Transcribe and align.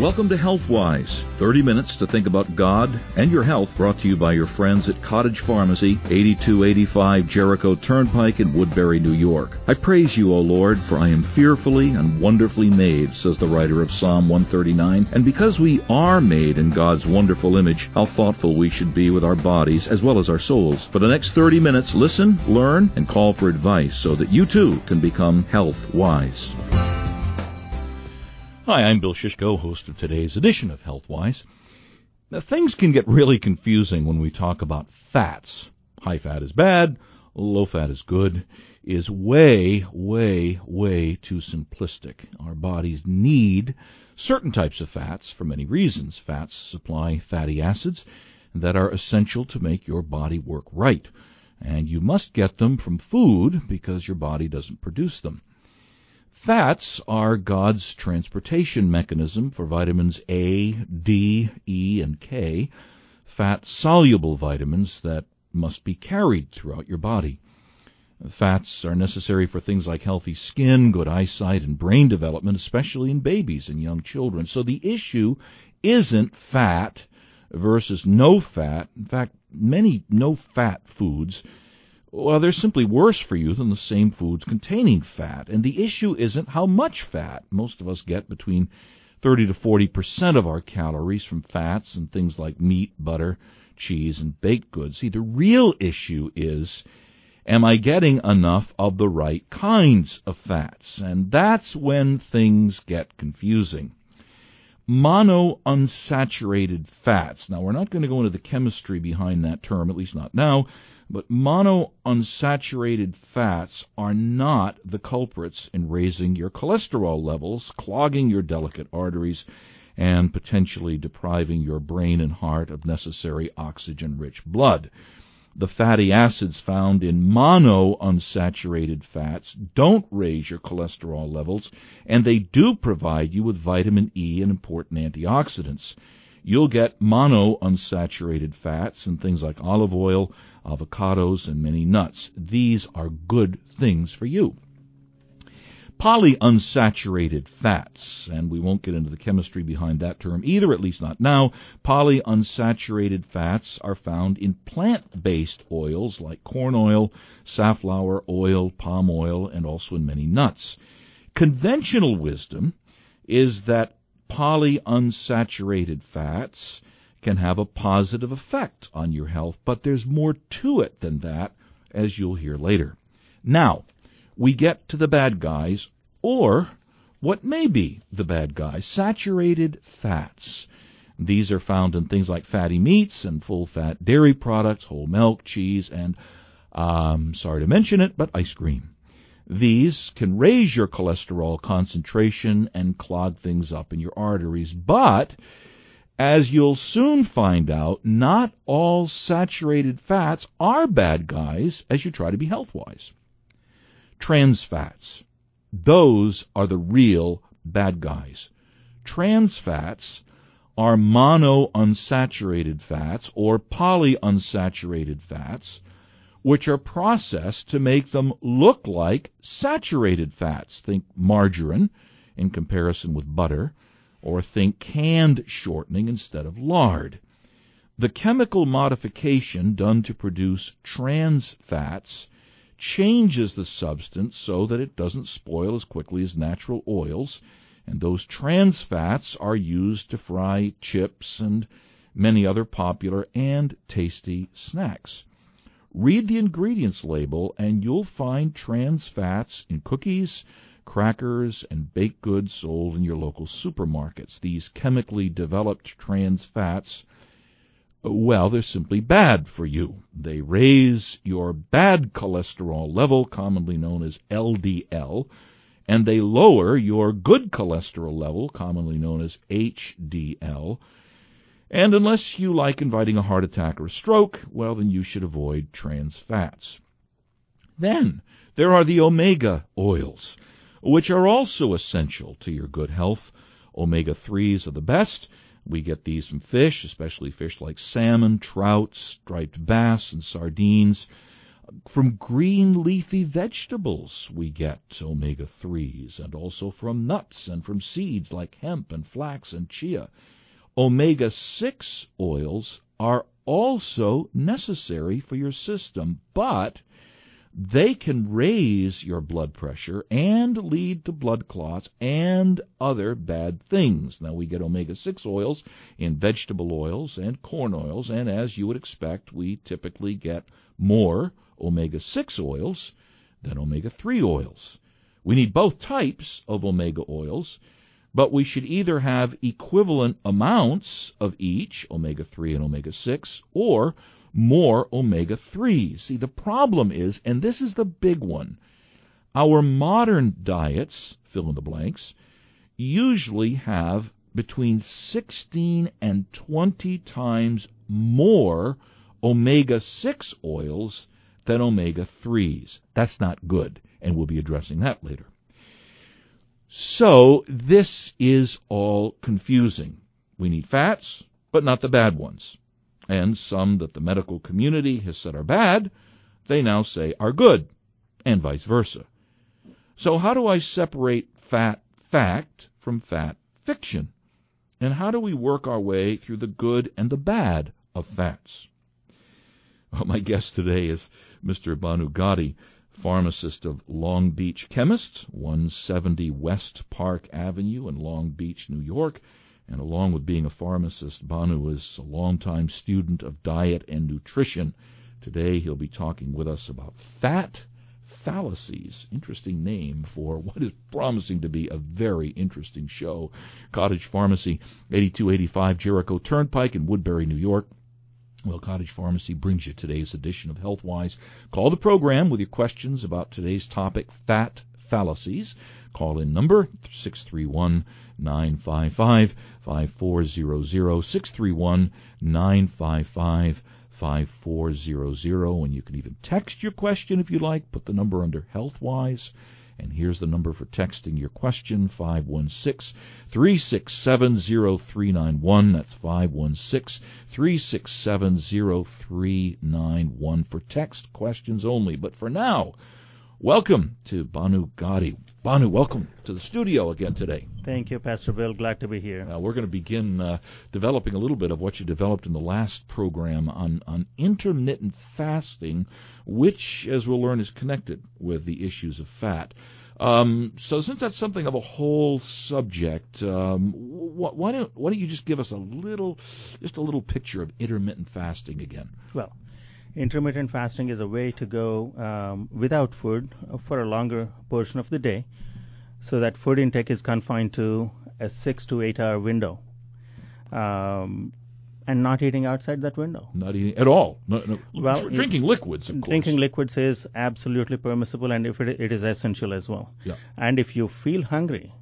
Welcome 0.00 0.28
to 0.30 0.36
HealthWise, 0.36 1.22
30 1.36 1.62
minutes 1.62 1.94
to 1.96 2.08
think 2.08 2.26
about 2.26 2.56
God 2.56 2.98
and 3.14 3.30
your 3.30 3.44
health, 3.44 3.76
brought 3.76 4.00
to 4.00 4.08
you 4.08 4.16
by 4.16 4.32
your 4.32 4.48
friends 4.48 4.88
at 4.88 5.00
Cottage 5.00 5.38
Pharmacy, 5.38 6.00
8285 6.06 7.28
Jericho 7.28 7.76
Turnpike 7.76 8.40
in 8.40 8.54
Woodbury, 8.54 8.98
New 8.98 9.12
York. 9.12 9.56
I 9.68 9.74
praise 9.74 10.16
you, 10.16 10.34
O 10.34 10.40
Lord, 10.40 10.80
for 10.80 10.98
I 10.98 11.10
am 11.10 11.22
fearfully 11.22 11.90
and 11.90 12.20
wonderfully 12.20 12.70
made, 12.70 13.14
says 13.14 13.38
the 13.38 13.46
writer 13.46 13.82
of 13.82 13.92
Psalm 13.92 14.28
139. 14.28 15.06
And 15.12 15.24
because 15.24 15.60
we 15.60 15.80
are 15.88 16.20
made 16.20 16.58
in 16.58 16.70
God's 16.70 17.06
wonderful 17.06 17.56
image, 17.56 17.88
how 17.94 18.04
thoughtful 18.04 18.56
we 18.56 18.70
should 18.70 18.94
be 18.94 19.10
with 19.10 19.22
our 19.22 19.36
bodies 19.36 19.86
as 19.86 20.02
well 20.02 20.18
as 20.18 20.28
our 20.28 20.40
souls. 20.40 20.88
For 20.88 20.98
the 20.98 21.06
next 21.06 21.34
30 21.34 21.60
minutes, 21.60 21.94
listen, 21.94 22.40
learn, 22.48 22.90
and 22.96 23.06
call 23.06 23.32
for 23.32 23.48
advice 23.48 23.94
so 23.94 24.16
that 24.16 24.32
you 24.32 24.44
too 24.44 24.82
can 24.86 24.98
become 24.98 25.44
health 25.44 25.94
wise. 25.94 26.52
Hi, 28.66 28.84
I'm 28.84 29.00
Bill 29.00 29.12
Shishko, 29.12 29.58
host 29.58 29.90
of 29.90 29.98
today's 29.98 30.38
edition 30.38 30.70
of 30.70 30.82
HealthWise. 30.82 31.44
Now, 32.30 32.40
things 32.40 32.74
can 32.74 32.92
get 32.92 33.06
really 33.06 33.38
confusing 33.38 34.06
when 34.06 34.20
we 34.20 34.30
talk 34.30 34.62
about 34.62 34.90
fats. 34.90 35.70
High 36.00 36.16
fat 36.16 36.42
is 36.42 36.52
bad, 36.52 36.98
low 37.34 37.66
fat 37.66 37.90
is 37.90 38.00
good, 38.00 38.46
is 38.82 39.10
way, 39.10 39.84
way, 39.92 40.60
way 40.64 41.18
too 41.20 41.40
simplistic. 41.40 42.14
Our 42.40 42.54
bodies 42.54 43.06
need 43.06 43.74
certain 44.16 44.50
types 44.50 44.80
of 44.80 44.88
fats 44.88 45.30
for 45.30 45.44
many 45.44 45.66
reasons. 45.66 46.16
Fats 46.16 46.54
supply 46.54 47.18
fatty 47.18 47.60
acids 47.60 48.06
that 48.54 48.76
are 48.76 48.90
essential 48.90 49.44
to 49.44 49.62
make 49.62 49.86
your 49.86 50.00
body 50.00 50.38
work 50.38 50.64
right. 50.72 51.06
And 51.60 51.86
you 51.86 52.00
must 52.00 52.32
get 52.32 52.56
them 52.56 52.78
from 52.78 52.96
food 52.96 53.68
because 53.68 54.08
your 54.08 54.14
body 54.14 54.48
doesn't 54.48 54.80
produce 54.80 55.20
them. 55.20 55.42
Fats 56.44 57.00
are 57.08 57.38
God's 57.38 57.94
transportation 57.94 58.90
mechanism 58.90 59.50
for 59.50 59.64
vitamins 59.64 60.20
A, 60.28 60.72
D, 60.72 61.48
E, 61.66 62.02
and 62.02 62.20
K, 62.20 62.68
fat 63.24 63.64
soluble 63.64 64.36
vitamins 64.36 65.00
that 65.00 65.24
must 65.54 65.84
be 65.84 65.94
carried 65.94 66.52
throughout 66.52 66.86
your 66.86 66.98
body. 66.98 67.40
Fats 68.28 68.84
are 68.84 68.94
necessary 68.94 69.46
for 69.46 69.58
things 69.58 69.86
like 69.86 70.02
healthy 70.02 70.34
skin, 70.34 70.92
good 70.92 71.08
eyesight, 71.08 71.62
and 71.62 71.78
brain 71.78 72.08
development, 72.08 72.58
especially 72.58 73.10
in 73.10 73.20
babies 73.20 73.70
and 73.70 73.82
young 73.82 74.02
children. 74.02 74.44
So 74.44 74.62
the 74.62 74.80
issue 74.82 75.36
isn't 75.82 76.36
fat 76.36 77.06
versus 77.52 78.04
no 78.04 78.38
fat. 78.38 78.90
In 78.98 79.06
fact, 79.06 79.34
many 79.50 80.04
no 80.10 80.34
fat 80.34 80.86
foods 80.86 81.42
well, 82.14 82.38
they're 82.38 82.52
simply 82.52 82.84
worse 82.84 83.18
for 83.18 83.34
you 83.34 83.54
than 83.54 83.70
the 83.70 83.76
same 83.76 84.12
foods 84.12 84.44
containing 84.44 85.00
fat. 85.00 85.48
And 85.48 85.64
the 85.64 85.82
issue 85.82 86.14
isn't 86.16 86.48
how 86.48 86.64
much 86.64 87.02
fat. 87.02 87.42
Most 87.50 87.80
of 87.80 87.88
us 87.88 88.02
get 88.02 88.28
between 88.28 88.68
30 89.20 89.48
to 89.48 89.54
40 89.54 89.88
percent 89.88 90.36
of 90.36 90.46
our 90.46 90.60
calories 90.60 91.24
from 91.24 91.42
fats 91.42 91.96
and 91.96 92.08
things 92.12 92.38
like 92.38 92.60
meat, 92.60 92.92
butter, 93.00 93.36
cheese, 93.74 94.20
and 94.20 94.40
baked 94.40 94.70
goods. 94.70 94.98
See, 94.98 95.08
the 95.08 95.20
real 95.20 95.74
issue 95.80 96.30
is 96.36 96.84
am 97.46 97.64
I 97.64 97.78
getting 97.78 98.20
enough 98.22 98.72
of 98.78 98.96
the 98.96 99.08
right 99.08 99.44
kinds 99.50 100.22
of 100.24 100.36
fats? 100.36 100.98
And 100.98 101.32
that's 101.32 101.74
when 101.74 102.18
things 102.18 102.78
get 102.78 103.16
confusing. 103.16 103.90
Monounsaturated 104.88 106.86
fats. 106.86 107.50
Now, 107.50 107.60
we're 107.60 107.72
not 107.72 107.90
going 107.90 108.02
to 108.02 108.08
go 108.08 108.18
into 108.18 108.30
the 108.30 108.38
chemistry 108.38 109.00
behind 109.00 109.44
that 109.44 109.64
term, 109.64 109.90
at 109.90 109.96
least 109.96 110.14
not 110.14 110.32
now. 110.32 110.66
But 111.10 111.28
monounsaturated 111.28 113.14
fats 113.14 113.86
are 113.98 114.14
not 114.14 114.78
the 114.86 114.98
culprits 114.98 115.68
in 115.74 115.90
raising 115.90 116.34
your 116.34 116.48
cholesterol 116.48 117.22
levels, 117.22 117.70
clogging 117.72 118.30
your 118.30 118.40
delicate 118.40 118.88
arteries, 118.90 119.44
and 119.98 120.32
potentially 120.32 120.96
depriving 120.96 121.60
your 121.60 121.78
brain 121.78 122.22
and 122.22 122.32
heart 122.32 122.70
of 122.70 122.86
necessary 122.86 123.50
oxygen 123.56 124.16
rich 124.16 124.46
blood. 124.46 124.90
The 125.54 125.68
fatty 125.68 126.10
acids 126.10 126.58
found 126.58 127.04
in 127.04 127.22
monounsaturated 127.22 129.04
fats 129.04 129.52
don't 129.52 130.06
raise 130.10 130.48
your 130.48 130.58
cholesterol 130.58 131.30
levels, 131.30 131.70
and 132.06 132.24
they 132.24 132.38
do 132.38 132.74
provide 132.74 133.34
you 133.34 133.44
with 133.44 133.58
vitamin 133.58 134.10
E 134.16 134.40
and 134.40 134.50
important 134.50 134.98
antioxidants. 135.00 135.94
You'll 136.46 136.68
get 136.68 137.00
monounsaturated 137.00 138.52
fats 138.52 139.06
and 139.06 139.18
things 139.18 139.42
like 139.42 139.64
olive 139.64 139.94
oil, 139.94 140.30
avocados, 140.62 141.48
and 141.48 141.62
many 141.62 141.86
nuts. 141.86 142.30
These 142.36 142.86
are 142.94 143.08
good 143.08 143.58
things 143.78 144.12
for 144.12 144.26
you. 144.26 144.54
Polyunsaturated 145.98 147.48
fats, 147.48 148.28
and 148.28 148.50
we 148.50 148.60
won't 148.60 148.82
get 148.82 148.94
into 148.94 149.08
the 149.08 149.16
chemistry 149.16 149.62
behind 149.62 150.00
that 150.00 150.20
term 150.20 150.42
either, 150.44 150.74
at 150.74 150.80
least 150.80 151.00
not 151.00 151.18
now. 151.18 151.52
Polyunsaturated 151.82 153.24
fats 153.24 153.78
are 153.78 153.94
found 153.94 154.36
in 154.36 154.52
plant 154.52 155.22
based 155.22 155.64
oils 155.72 156.20
like 156.20 156.44
corn 156.44 156.74
oil, 156.74 157.10
safflower 157.44 158.22
oil, 158.28 158.68
palm 158.68 159.08
oil, 159.08 159.48
and 159.48 159.64
also 159.64 159.96
in 159.96 160.04
many 160.04 160.26
nuts. 160.26 160.76
Conventional 161.34 162.16
wisdom 162.16 162.74
is 163.26 163.62
that 163.62 163.96
polyunsaturated 164.28 166.02
fats 166.02 166.80
can 167.22 167.36
have 167.38 167.58
a 167.58 167.64
positive 167.64 168.32
effect 168.32 168.88
on 168.92 169.12
your 169.12 169.26
health, 169.26 169.58
but 169.64 169.82
there's 169.82 170.04
more 170.04 170.34
to 170.50 170.80
it 170.80 171.00
than 171.00 171.18
that, 171.20 171.52
as 171.90 172.18
you'll 172.18 172.34
hear 172.34 172.56
later. 172.56 172.96
Now, 173.42 173.84
we 174.36 174.54
get 174.54 174.88
to 174.88 174.96
the 174.96 175.08
bad 175.08 175.40
guys, 175.40 175.88
or 176.22 176.68
what 177.20 177.44
may 177.44 177.66
be 177.66 178.02
the 178.12 178.24
bad 178.24 178.54
guys 178.54 178.84
saturated 178.84 179.78
fats. 179.82 180.66
These 181.18 181.52
are 181.52 181.60
found 181.60 181.94
in 181.94 182.06
things 182.06 182.28
like 182.28 182.44
fatty 182.44 182.78
meats 182.78 183.24
and 183.24 183.42
full 183.42 183.66
fat 183.66 184.04
dairy 184.04 184.34
products, 184.34 184.84
whole 184.84 185.06
milk, 185.06 185.44
cheese, 185.44 185.88
and, 185.88 186.16
um, 186.72 187.34
sorry 187.34 187.60
to 187.60 187.66
mention 187.66 188.00
it, 188.00 188.16
but 188.16 188.30
ice 188.34 188.52
cream. 188.52 188.93
These 189.46 190.10
can 190.10 190.38
raise 190.38 190.74
your 190.74 190.88
cholesterol 190.88 191.60
concentration 191.60 192.70
and 192.72 192.96
clog 192.96 193.36
things 193.36 193.72
up 193.72 193.92
in 193.92 194.00
your 194.00 194.14
arteries, 194.16 194.72
but 194.72 195.36
as 196.18 196.52
you'll 196.52 196.76
soon 196.76 197.24
find 197.24 197.70
out, 197.70 198.04
not 198.04 198.54
all 198.64 199.06
saturated 199.08 200.00
fats 200.00 200.46
are 200.58 200.86
bad 200.86 201.26
guys 201.26 201.84
as 201.90 202.04
you 202.04 202.10
try 202.10 202.30
to 202.30 202.38
be 202.38 202.46
health 202.46 202.74
wise. 202.74 203.12
Trans 204.18 204.62
fats. 204.62 205.22
Those 205.72 206.46
are 206.54 206.66
the 206.66 206.78
real 206.78 207.42
bad 207.64 208.00
guys. 208.00 208.48
Trans 209.04 209.56
fats 209.58 210.22
are 210.78 210.96
monounsaturated 210.96 212.80
fats 212.80 213.30
or 213.34 213.58
polyunsaturated 213.58 215.20
fats, 215.20 215.80
which 216.44 216.68
are 216.68 216.76
processed 216.76 217.70
to 217.70 217.78
make 217.78 218.10
them 218.10 218.30
look 218.42 218.86
like 218.86 219.32
saturated 219.40 220.30
fats. 220.30 220.78
Think 220.78 221.02
margarine 221.16 221.88
in 222.36 222.50
comparison 222.50 223.14
with 223.14 223.34
butter 223.34 223.72
or 224.20 224.42
think 224.42 224.78
canned 224.78 225.42
shortening 225.46 226.06
instead 226.06 226.44
of 226.44 226.58
lard. 226.58 227.18
The 227.96 228.10
chemical 228.10 228.66
modification 228.66 229.74
done 229.74 230.02
to 230.02 230.12
produce 230.12 230.74
trans 230.82 231.52
fats 231.62 232.28
changes 232.76 233.54
the 233.54 233.64
substance 233.64 234.36
so 234.36 234.66
that 234.66 234.80
it 234.80 234.96
doesn't 234.96 235.28
spoil 235.28 235.74
as 235.74 235.86
quickly 235.86 236.22
as 236.22 236.36
natural 236.36 236.84
oils, 236.86 237.40
and 237.86 237.98
those 237.98 238.26
trans 238.26 238.82
fats 238.82 239.34
are 239.36 239.56
used 239.56 240.10
to 240.10 240.18
fry 240.18 240.74
chips 240.82 241.40
and 241.40 241.66
many 242.14 242.44
other 242.44 242.66
popular 242.66 243.26
and 243.34 243.74
tasty 243.88 244.50
snacks. 244.52 245.24
Read 245.96 246.26
the 246.26 246.38
ingredients 246.38 247.04
label 247.04 247.54
and 247.56 247.84
you'll 247.84 248.02
find 248.02 248.52
trans 248.52 249.06
fats 249.06 249.64
in 249.68 249.80
cookies, 249.80 250.44
crackers, 250.84 251.64
and 251.70 251.94
baked 251.94 252.20
goods 252.20 252.52
sold 252.52 252.96
in 252.96 253.04
your 253.04 253.16
local 253.16 253.46
supermarkets. 253.46 254.40
These 254.40 254.70
chemically 254.70 255.28
developed 255.28 255.96
trans 255.96 256.44
fats, 256.44 257.04
well, 258.02 258.50
they're 258.50 258.60
simply 258.60 258.98
bad 258.98 259.46
for 259.46 259.64
you. 259.64 260.02
They 260.12 260.40
raise 260.40 261.20
your 261.22 261.52
bad 261.52 262.12
cholesterol 262.12 262.92
level, 262.92 263.24
commonly 263.24 263.76
known 263.78 264.02
as 264.02 264.18
LDL, 264.32 265.28
and 265.86 266.04
they 266.04 266.20
lower 266.20 266.76
your 266.76 267.12
good 267.12 267.52
cholesterol 267.52 268.18
level, 268.18 268.48
commonly 268.48 268.98
known 268.98 269.20
as 269.20 269.38
HDL. 269.48 270.78
And 271.70 271.94
unless 271.94 272.38
you 272.38 272.52
like 272.52 272.82
inviting 272.82 273.16
a 273.16 273.22
heart 273.22 273.44
attack 273.44 273.80
or 273.80 273.86
a 273.86 273.90
stroke, 273.90 274.40
well, 274.50 274.74
then 274.74 274.90
you 274.90 275.02
should 275.02 275.22
avoid 275.22 275.72
trans 275.72 276.18
fats. 276.18 276.80
Then 277.78 278.22
there 278.54 278.72
are 278.72 278.84
the 278.84 279.00
omega 279.00 279.66
oils 279.76 280.36
which 280.84 281.08
are 281.08 281.26
also 281.26 281.72
essential 281.72 282.34
to 282.40 282.52
your 282.52 282.66
good 282.66 282.90
health. 282.90 283.32
Omega 283.74 284.12
3s 284.12 284.66
are 284.66 284.72
the 284.72 284.82
best. 284.82 285.28
We 285.66 285.80
get 285.80 286.04
these 286.04 286.26
from 286.26 286.40
fish, 286.40 286.84
especially 286.84 287.30
fish 287.30 287.62
like 287.62 287.78
salmon, 287.78 288.38
trout, 288.38 288.94
striped 288.94 289.64
bass, 289.64 290.12
and 290.12 290.22
sardines. 290.22 291.06
From 291.88 292.16
green 292.16 292.82
leafy 292.82 293.24
vegetables 293.24 294.30
we 294.30 294.50
get 294.50 295.00
omega 295.00 295.46
3s, 295.46 296.20
and 296.20 296.34
also 296.34 296.70
from 296.70 297.06
nuts 297.06 297.48
and 297.48 297.64
from 297.64 297.80
seeds 297.80 298.30
like 298.30 298.56
hemp 298.56 298.92
and 298.92 299.06
flax 299.06 299.54
and 299.54 299.70
chia. 299.70 300.10
Omega 300.76 301.30
6 301.30 302.08
oils 302.18 302.80
are 302.98 303.26
also 303.44 304.28
necessary 304.34 305.20
for 305.20 305.36
your 305.36 305.52
system, 305.52 306.18
but 306.32 306.82
they 307.54 307.94
can 307.94 308.32
raise 308.32 309.04
your 309.04 309.20
blood 309.20 309.54
pressure 309.54 310.04
and 310.10 310.56
lead 310.56 311.04
to 311.04 311.12
blood 311.12 311.46
clots 311.46 311.88
and 312.00 312.60
other 312.80 313.14
bad 313.14 313.62
things. 313.62 314.20
Now, 314.20 314.32
we 314.32 314.46
get 314.46 314.62
omega 314.62 314.96
6 314.96 315.24
oils 315.24 315.62
in 315.96 316.16
vegetable 316.16 316.72
oils 316.72 317.18
and 317.18 317.40
corn 317.40 317.72
oils, 317.72 318.10
and 318.10 318.28
as 318.28 318.58
you 318.58 318.66
would 318.66 318.76
expect, 318.76 319.32
we 319.32 319.60
typically 319.64 320.16
get 320.16 320.48
more 320.76 321.32
omega 321.60 322.00
6 322.00 322.40
oils 322.40 322.90
than 323.42 323.58
omega 323.58 323.90
3 323.90 324.24
oils. 324.24 324.80
We 325.22 325.36
need 325.36 325.54
both 325.54 325.78
types 325.78 326.42
of 326.48 326.64
omega 326.64 327.04
oils, 327.08 327.60
but 328.14 328.32
we 328.32 328.44
should 328.44 328.64
either 328.64 329.00
have 329.00 329.36
equivalent 329.42 330.16
amounts 330.24 331.12
of 331.18 331.34
each, 331.38 331.84
omega 331.90 332.22
3 332.22 332.54
and 332.54 332.64
omega 332.64 332.92
6, 332.92 333.42
or 333.52 333.94
more 334.32 334.88
omega 334.92 335.36
3s. 335.36 336.00
See, 336.00 336.16
the 336.16 336.28
problem 336.28 336.92
is, 336.92 337.20
and 337.24 337.42
this 337.42 337.60
is 337.60 337.74
the 337.74 337.84
big 337.84 338.20
one, 338.20 338.56
our 339.34 339.62
modern 339.62 340.36
diets, 340.44 341.16
fill 341.24 341.48
in 341.48 341.56
the 341.56 341.60
blanks, 341.60 342.14
usually 342.76 343.54
have 343.54 344.12
between 344.34 344.78
16 344.78 345.90
and 346.00 346.32
20 346.32 346.98
times 346.98 347.68
more 347.88 348.76
omega 349.22 349.80
6 349.80 350.34
oils 350.44 351.06
than 351.44 351.60
omega 351.60 352.02
3s. 352.02 352.80
That's 352.94 353.20
not 353.20 353.46
good, 353.48 353.80
and 354.00 354.14
we'll 354.14 354.26
be 354.26 354.38
addressing 354.38 354.80
that 354.80 355.02
later. 355.02 355.26
So, 356.76 357.44
this 357.46 358.14
is 358.18 358.58
all 358.68 359.12
confusing. 359.20 360.00
We 360.38 360.48
need 360.48 360.66
fats, 360.66 361.22
but 361.52 361.62
not 361.62 361.80
the 361.80 361.88
bad 361.88 362.18
ones 362.18 362.58
and 363.08 363.36
some 363.36 363.78
that 363.78 363.92
the 363.92 364.00
medical 364.00 364.40
community 364.40 364.98
has 365.00 365.18
said 365.18 365.34
are 365.34 365.42
bad, 365.42 365.90
they 366.46 366.62
now 366.62 366.82
say 366.82 367.14
are 367.20 367.32
good, 367.32 367.68
and 368.24 368.40
vice 368.40 368.64
versa. 368.64 369.04
So 369.96 370.18
how 370.18 370.34
do 370.34 370.46
I 370.46 370.58
separate 370.58 371.28
fat 371.36 371.82
fact 372.10 372.68
from 372.78 373.00
fat 373.00 373.36
fiction? 373.62 374.08
And 374.80 374.92
how 374.92 375.10
do 375.10 375.20
we 375.20 375.34
work 375.34 375.66
our 375.66 375.80
way 375.80 376.16
through 376.16 376.38
the 376.38 376.46
good 376.46 376.92
and 376.96 377.10
the 377.10 377.16
bad 377.16 377.72
of 377.94 378.06
fats? 378.06 378.68
Well, 379.92 380.04
my 380.06 380.18
guest 380.18 380.54
today 380.54 380.88
is 380.88 381.08
Mr. 381.44 381.76
Bhanu 381.76 382.12
Gadi, 382.12 382.56
pharmacist 382.94 383.64
of 383.64 383.82
Long 383.88 384.30
Beach 384.30 384.68
Chemists, 384.68 385.24
170 385.30 386.30
West 386.30 386.88
Park 386.90 387.28
Avenue 387.32 387.88
in 387.88 387.96
Long 387.96 388.30
Beach, 388.30 388.70
New 388.70 388.80
York. 388.80 389.20
And 389.68 389.80
along 389.80 390.12
with 390.12 390.24
being 390.24 390.46
a 390.46 390.50
pharmacist, 390.50 391.26
Bhanu 391.26 391.72
is 391.72 391.98
a 391.98 392.02
longtime 392.02 392.68
student 392.68 393.22
of 393.22 393.42
diet 393.42 393.84
and 393.88 394.06
nutrition. 394.06 394.74
Today 395.20 395.58
he'll 395.58 395.74
be 395.74 395.88
talking 395.88 396.32
with 396.32 396.46
us 396.46 396.68
about 396.68 397.00
fat 397.00 397.64
fallacies. 398.04 399.06
Interesting 399.10 399.64
name 399.64 400.04
for 400.04 400.38
what 400.38 400.62
is 400.62 400.72
promising 400.90 401.40
to 401.40 401.48
be 401.48 401.68
a 401.68 401.78
very 401.78 402.28
interesting 402.28 402.86
show. 402.86 403.32
Cottage 403.72 404.06
Pharmacy, 404.06 404.60
8285 404.90 405.78
Jericho 405.78 406.18
Turnpike 406.18 406.76
in 406.76 406.86
Woodbury, 406.86 407.26
New 407.26 407.34
York. 407.34 407.68
Well, 408.46 408.58
Cottage 408.58 408.90
Pharmacy 408.90 409.32
brings 409.32 409.66
you 409.66 409.72
today's 409.72 410.12
edition 410.12 410.50
of 410.50 410.60
Healthwise. 410.60 411.16
Call 411.50 411.70
the 411.70 411.78
program 411.78 412.28
with 412.28 412.40
your 412.40 412.48
questions 412.50 413.02
about 413.02 413.30
today's 413.30 413.66
topic, 413.66 414.12
fat 414.26 414.62
fallacies. 414.76 415.54
Call 415.94 416.18
in 416.18 416.34
number 416.34 416.68
631 416.90 417.86
955 418.18 419.34
5400 419.60 421.02
631 421.02 421.90
955 422.20 423.62
5400 423.88 425.64
and 425.64 425.74
you 425.74 425.80
can 425.80 425.94
even 425.94 426.16
text 426.20 426.62
your 426.62 426.72
question 426.72 427.20
if 427.20 427.30
you 427.30 427.38
like. 427.38 427.72
Put 427.72 427.86
the 427.86 427.94
number 427.94 428.22
under 428.22 428.42
Healthwise. 428.54 429.32
And 429.78 429.92
here's 429.92 430.20
the 430.20 430.26
number 430.26 430.52
for 430.52 430.66
texting 430.66 431.18
your 431.18 431.28
question 431.28 431.88
516 431.88 432.98
367 433.28 434.38
0391. 434.38 435.72
That's 435.72 435.94
516 435.94 437.06
367 437.28 438.38
0391 438.38 440.44
for 440.44 440.60
text 440.60 441.12
questions 441.12 441.64
only. 441.64 441.96
But 441.96 442.14
for 442.14 442.30
now, 442.30 442.74
welcome 443.40 443.96
to 444.06 444.24
Bhanu 444.24 444.70
Gadi. 444.76 445.16
Bhanu, 445.44 445.70
welcome 445.70 446.08
to 446.24 446.32
the 446.32 446.40
studio 446.40 446.90
again 446.90 447.14
today. 447.14 447.46
Thank 447.64 447.90
you, 447.90 447.98
Pastor 447.98 448.32
Bill. 448.32 448.52
Glad 448.52 448.80
to 448.80 448.88
be 448.88 449.00
here. 449.00 449.24
we're 449.38 449.54
going 449.54 449.64
to 449.64 449.70
begin 449.70 450.20
uh, 450.20 450.38
developing 450.70 451.14
a 451.14 451.18
little 451.18 451.36
bit 451.36 451.50
of 451.50 451.60
what 451.60 451.80
you 451.80 451.86
developed 451.86 452.26
in 452.26 452.34
the 452.34 452.40
last 452.40 452.86
program 452.88 453.48
on, 453.48 453.82
on 453.86 454.06
intermittent 454.18 454.94
fasting, 454.94 455.86
which, 456.26 456.86
as 456.86 457.08
we'll 457.08 457.22
learn, 457.22 457.40
is 457.40 457.50
connected 457.50 458.02
with 458.18 458.44
the 458.44 458.66
issues 458.66 459.00
of 459.00 459.08
fat. 459.08 459.54
Um, 459.98 460.52
so, 460.56 460.82
since 460.82 461.00
that's 461.00 461.16
something 461.16 461.46
of 461.46 461.54
a 461.54 461.60
whole 461.60 462.18
subject, 462.18 463.22
um, 463.22 463.72
wh- 463.72 464.36
why 464.36 464.52
don't 464.52 464.70
why 464.74 464.90
don't 464.90 464.98
you 464.98 465.06
just 465.06 465.24
give 465.24 465.40
us 465.40 465.52
a 465.52 465.56
little, 465.56 466.18
just 466.60 466.76
a 466.76 466.82
little 466.82 467.00
picture 467.00 467.40
of 467.40 467.52
intermittent 467.58 468.10
fasting 468.10 468.60
again? 468.60 468.90
Well, 469.14 469.32
intermittent 469.96 470.50
fasting 470.50 470.90
is 470.90 471.00
a 471.00 471.06
way 471.06 471.30
to 471.32 471.46
go 471.46 471.94
um, 471.96 472.48
without 472.52 472.92
food 472.94 473.34
for 473.66 473.80
a 473.80 473.86
longer 473.86 474.28
portion 474.50 474.80
of 474.80 474.90
the 474.90 474.98
day 474.98 475.24
so 476.04 476.20
that 476.20 476.36
food 476.36 476.58
intake 476.58 476.90
is 476.90 477.00
confined 477.00 477.54
to 477.54 477.90
a 478.20 478.28
six 478.28 478.66
to 478.66 478.82
eight 478.82 479.00
hour 479.00 479.18
window 479.18 479.58
um, 480.52 481.32
and 481.86 482.02
not 482.02 482.22
eating 482.22 482.44
outside 482.44 482.82
that 482.82 482.98
window. 482.98 483.28
Not 483.32 483.56
eating 483.56 483.78
at 483.78 483.86
all. 483.86 484.18
No, 484.28 484.42
no. 484.46 484.58
Well, 484.74 485.08
drinking 485.08 485.44
liquids, 485.44 485.88
of 485.88 486.00
course. 486.02 486.10
Drinking 486.10 486.36
liquids 486.36 486.76
is 486.76 487.06
absolutely 487.14 487.78
permissible, 487.78 488.32
and 488.32 488.46
if 488.46 488.60
it, 488.60 488.80
it 488.80 488.92
is 488.92 489.02
essential 489.02 489.54
as 489.54 489.68
well. 489.68 489.90
Yeah. 490.04 490.16
And 490.36 490.58
if 490.58 490.76
you 490.76 490.88
feel 490.88 491.22
hungry 491.22 491.72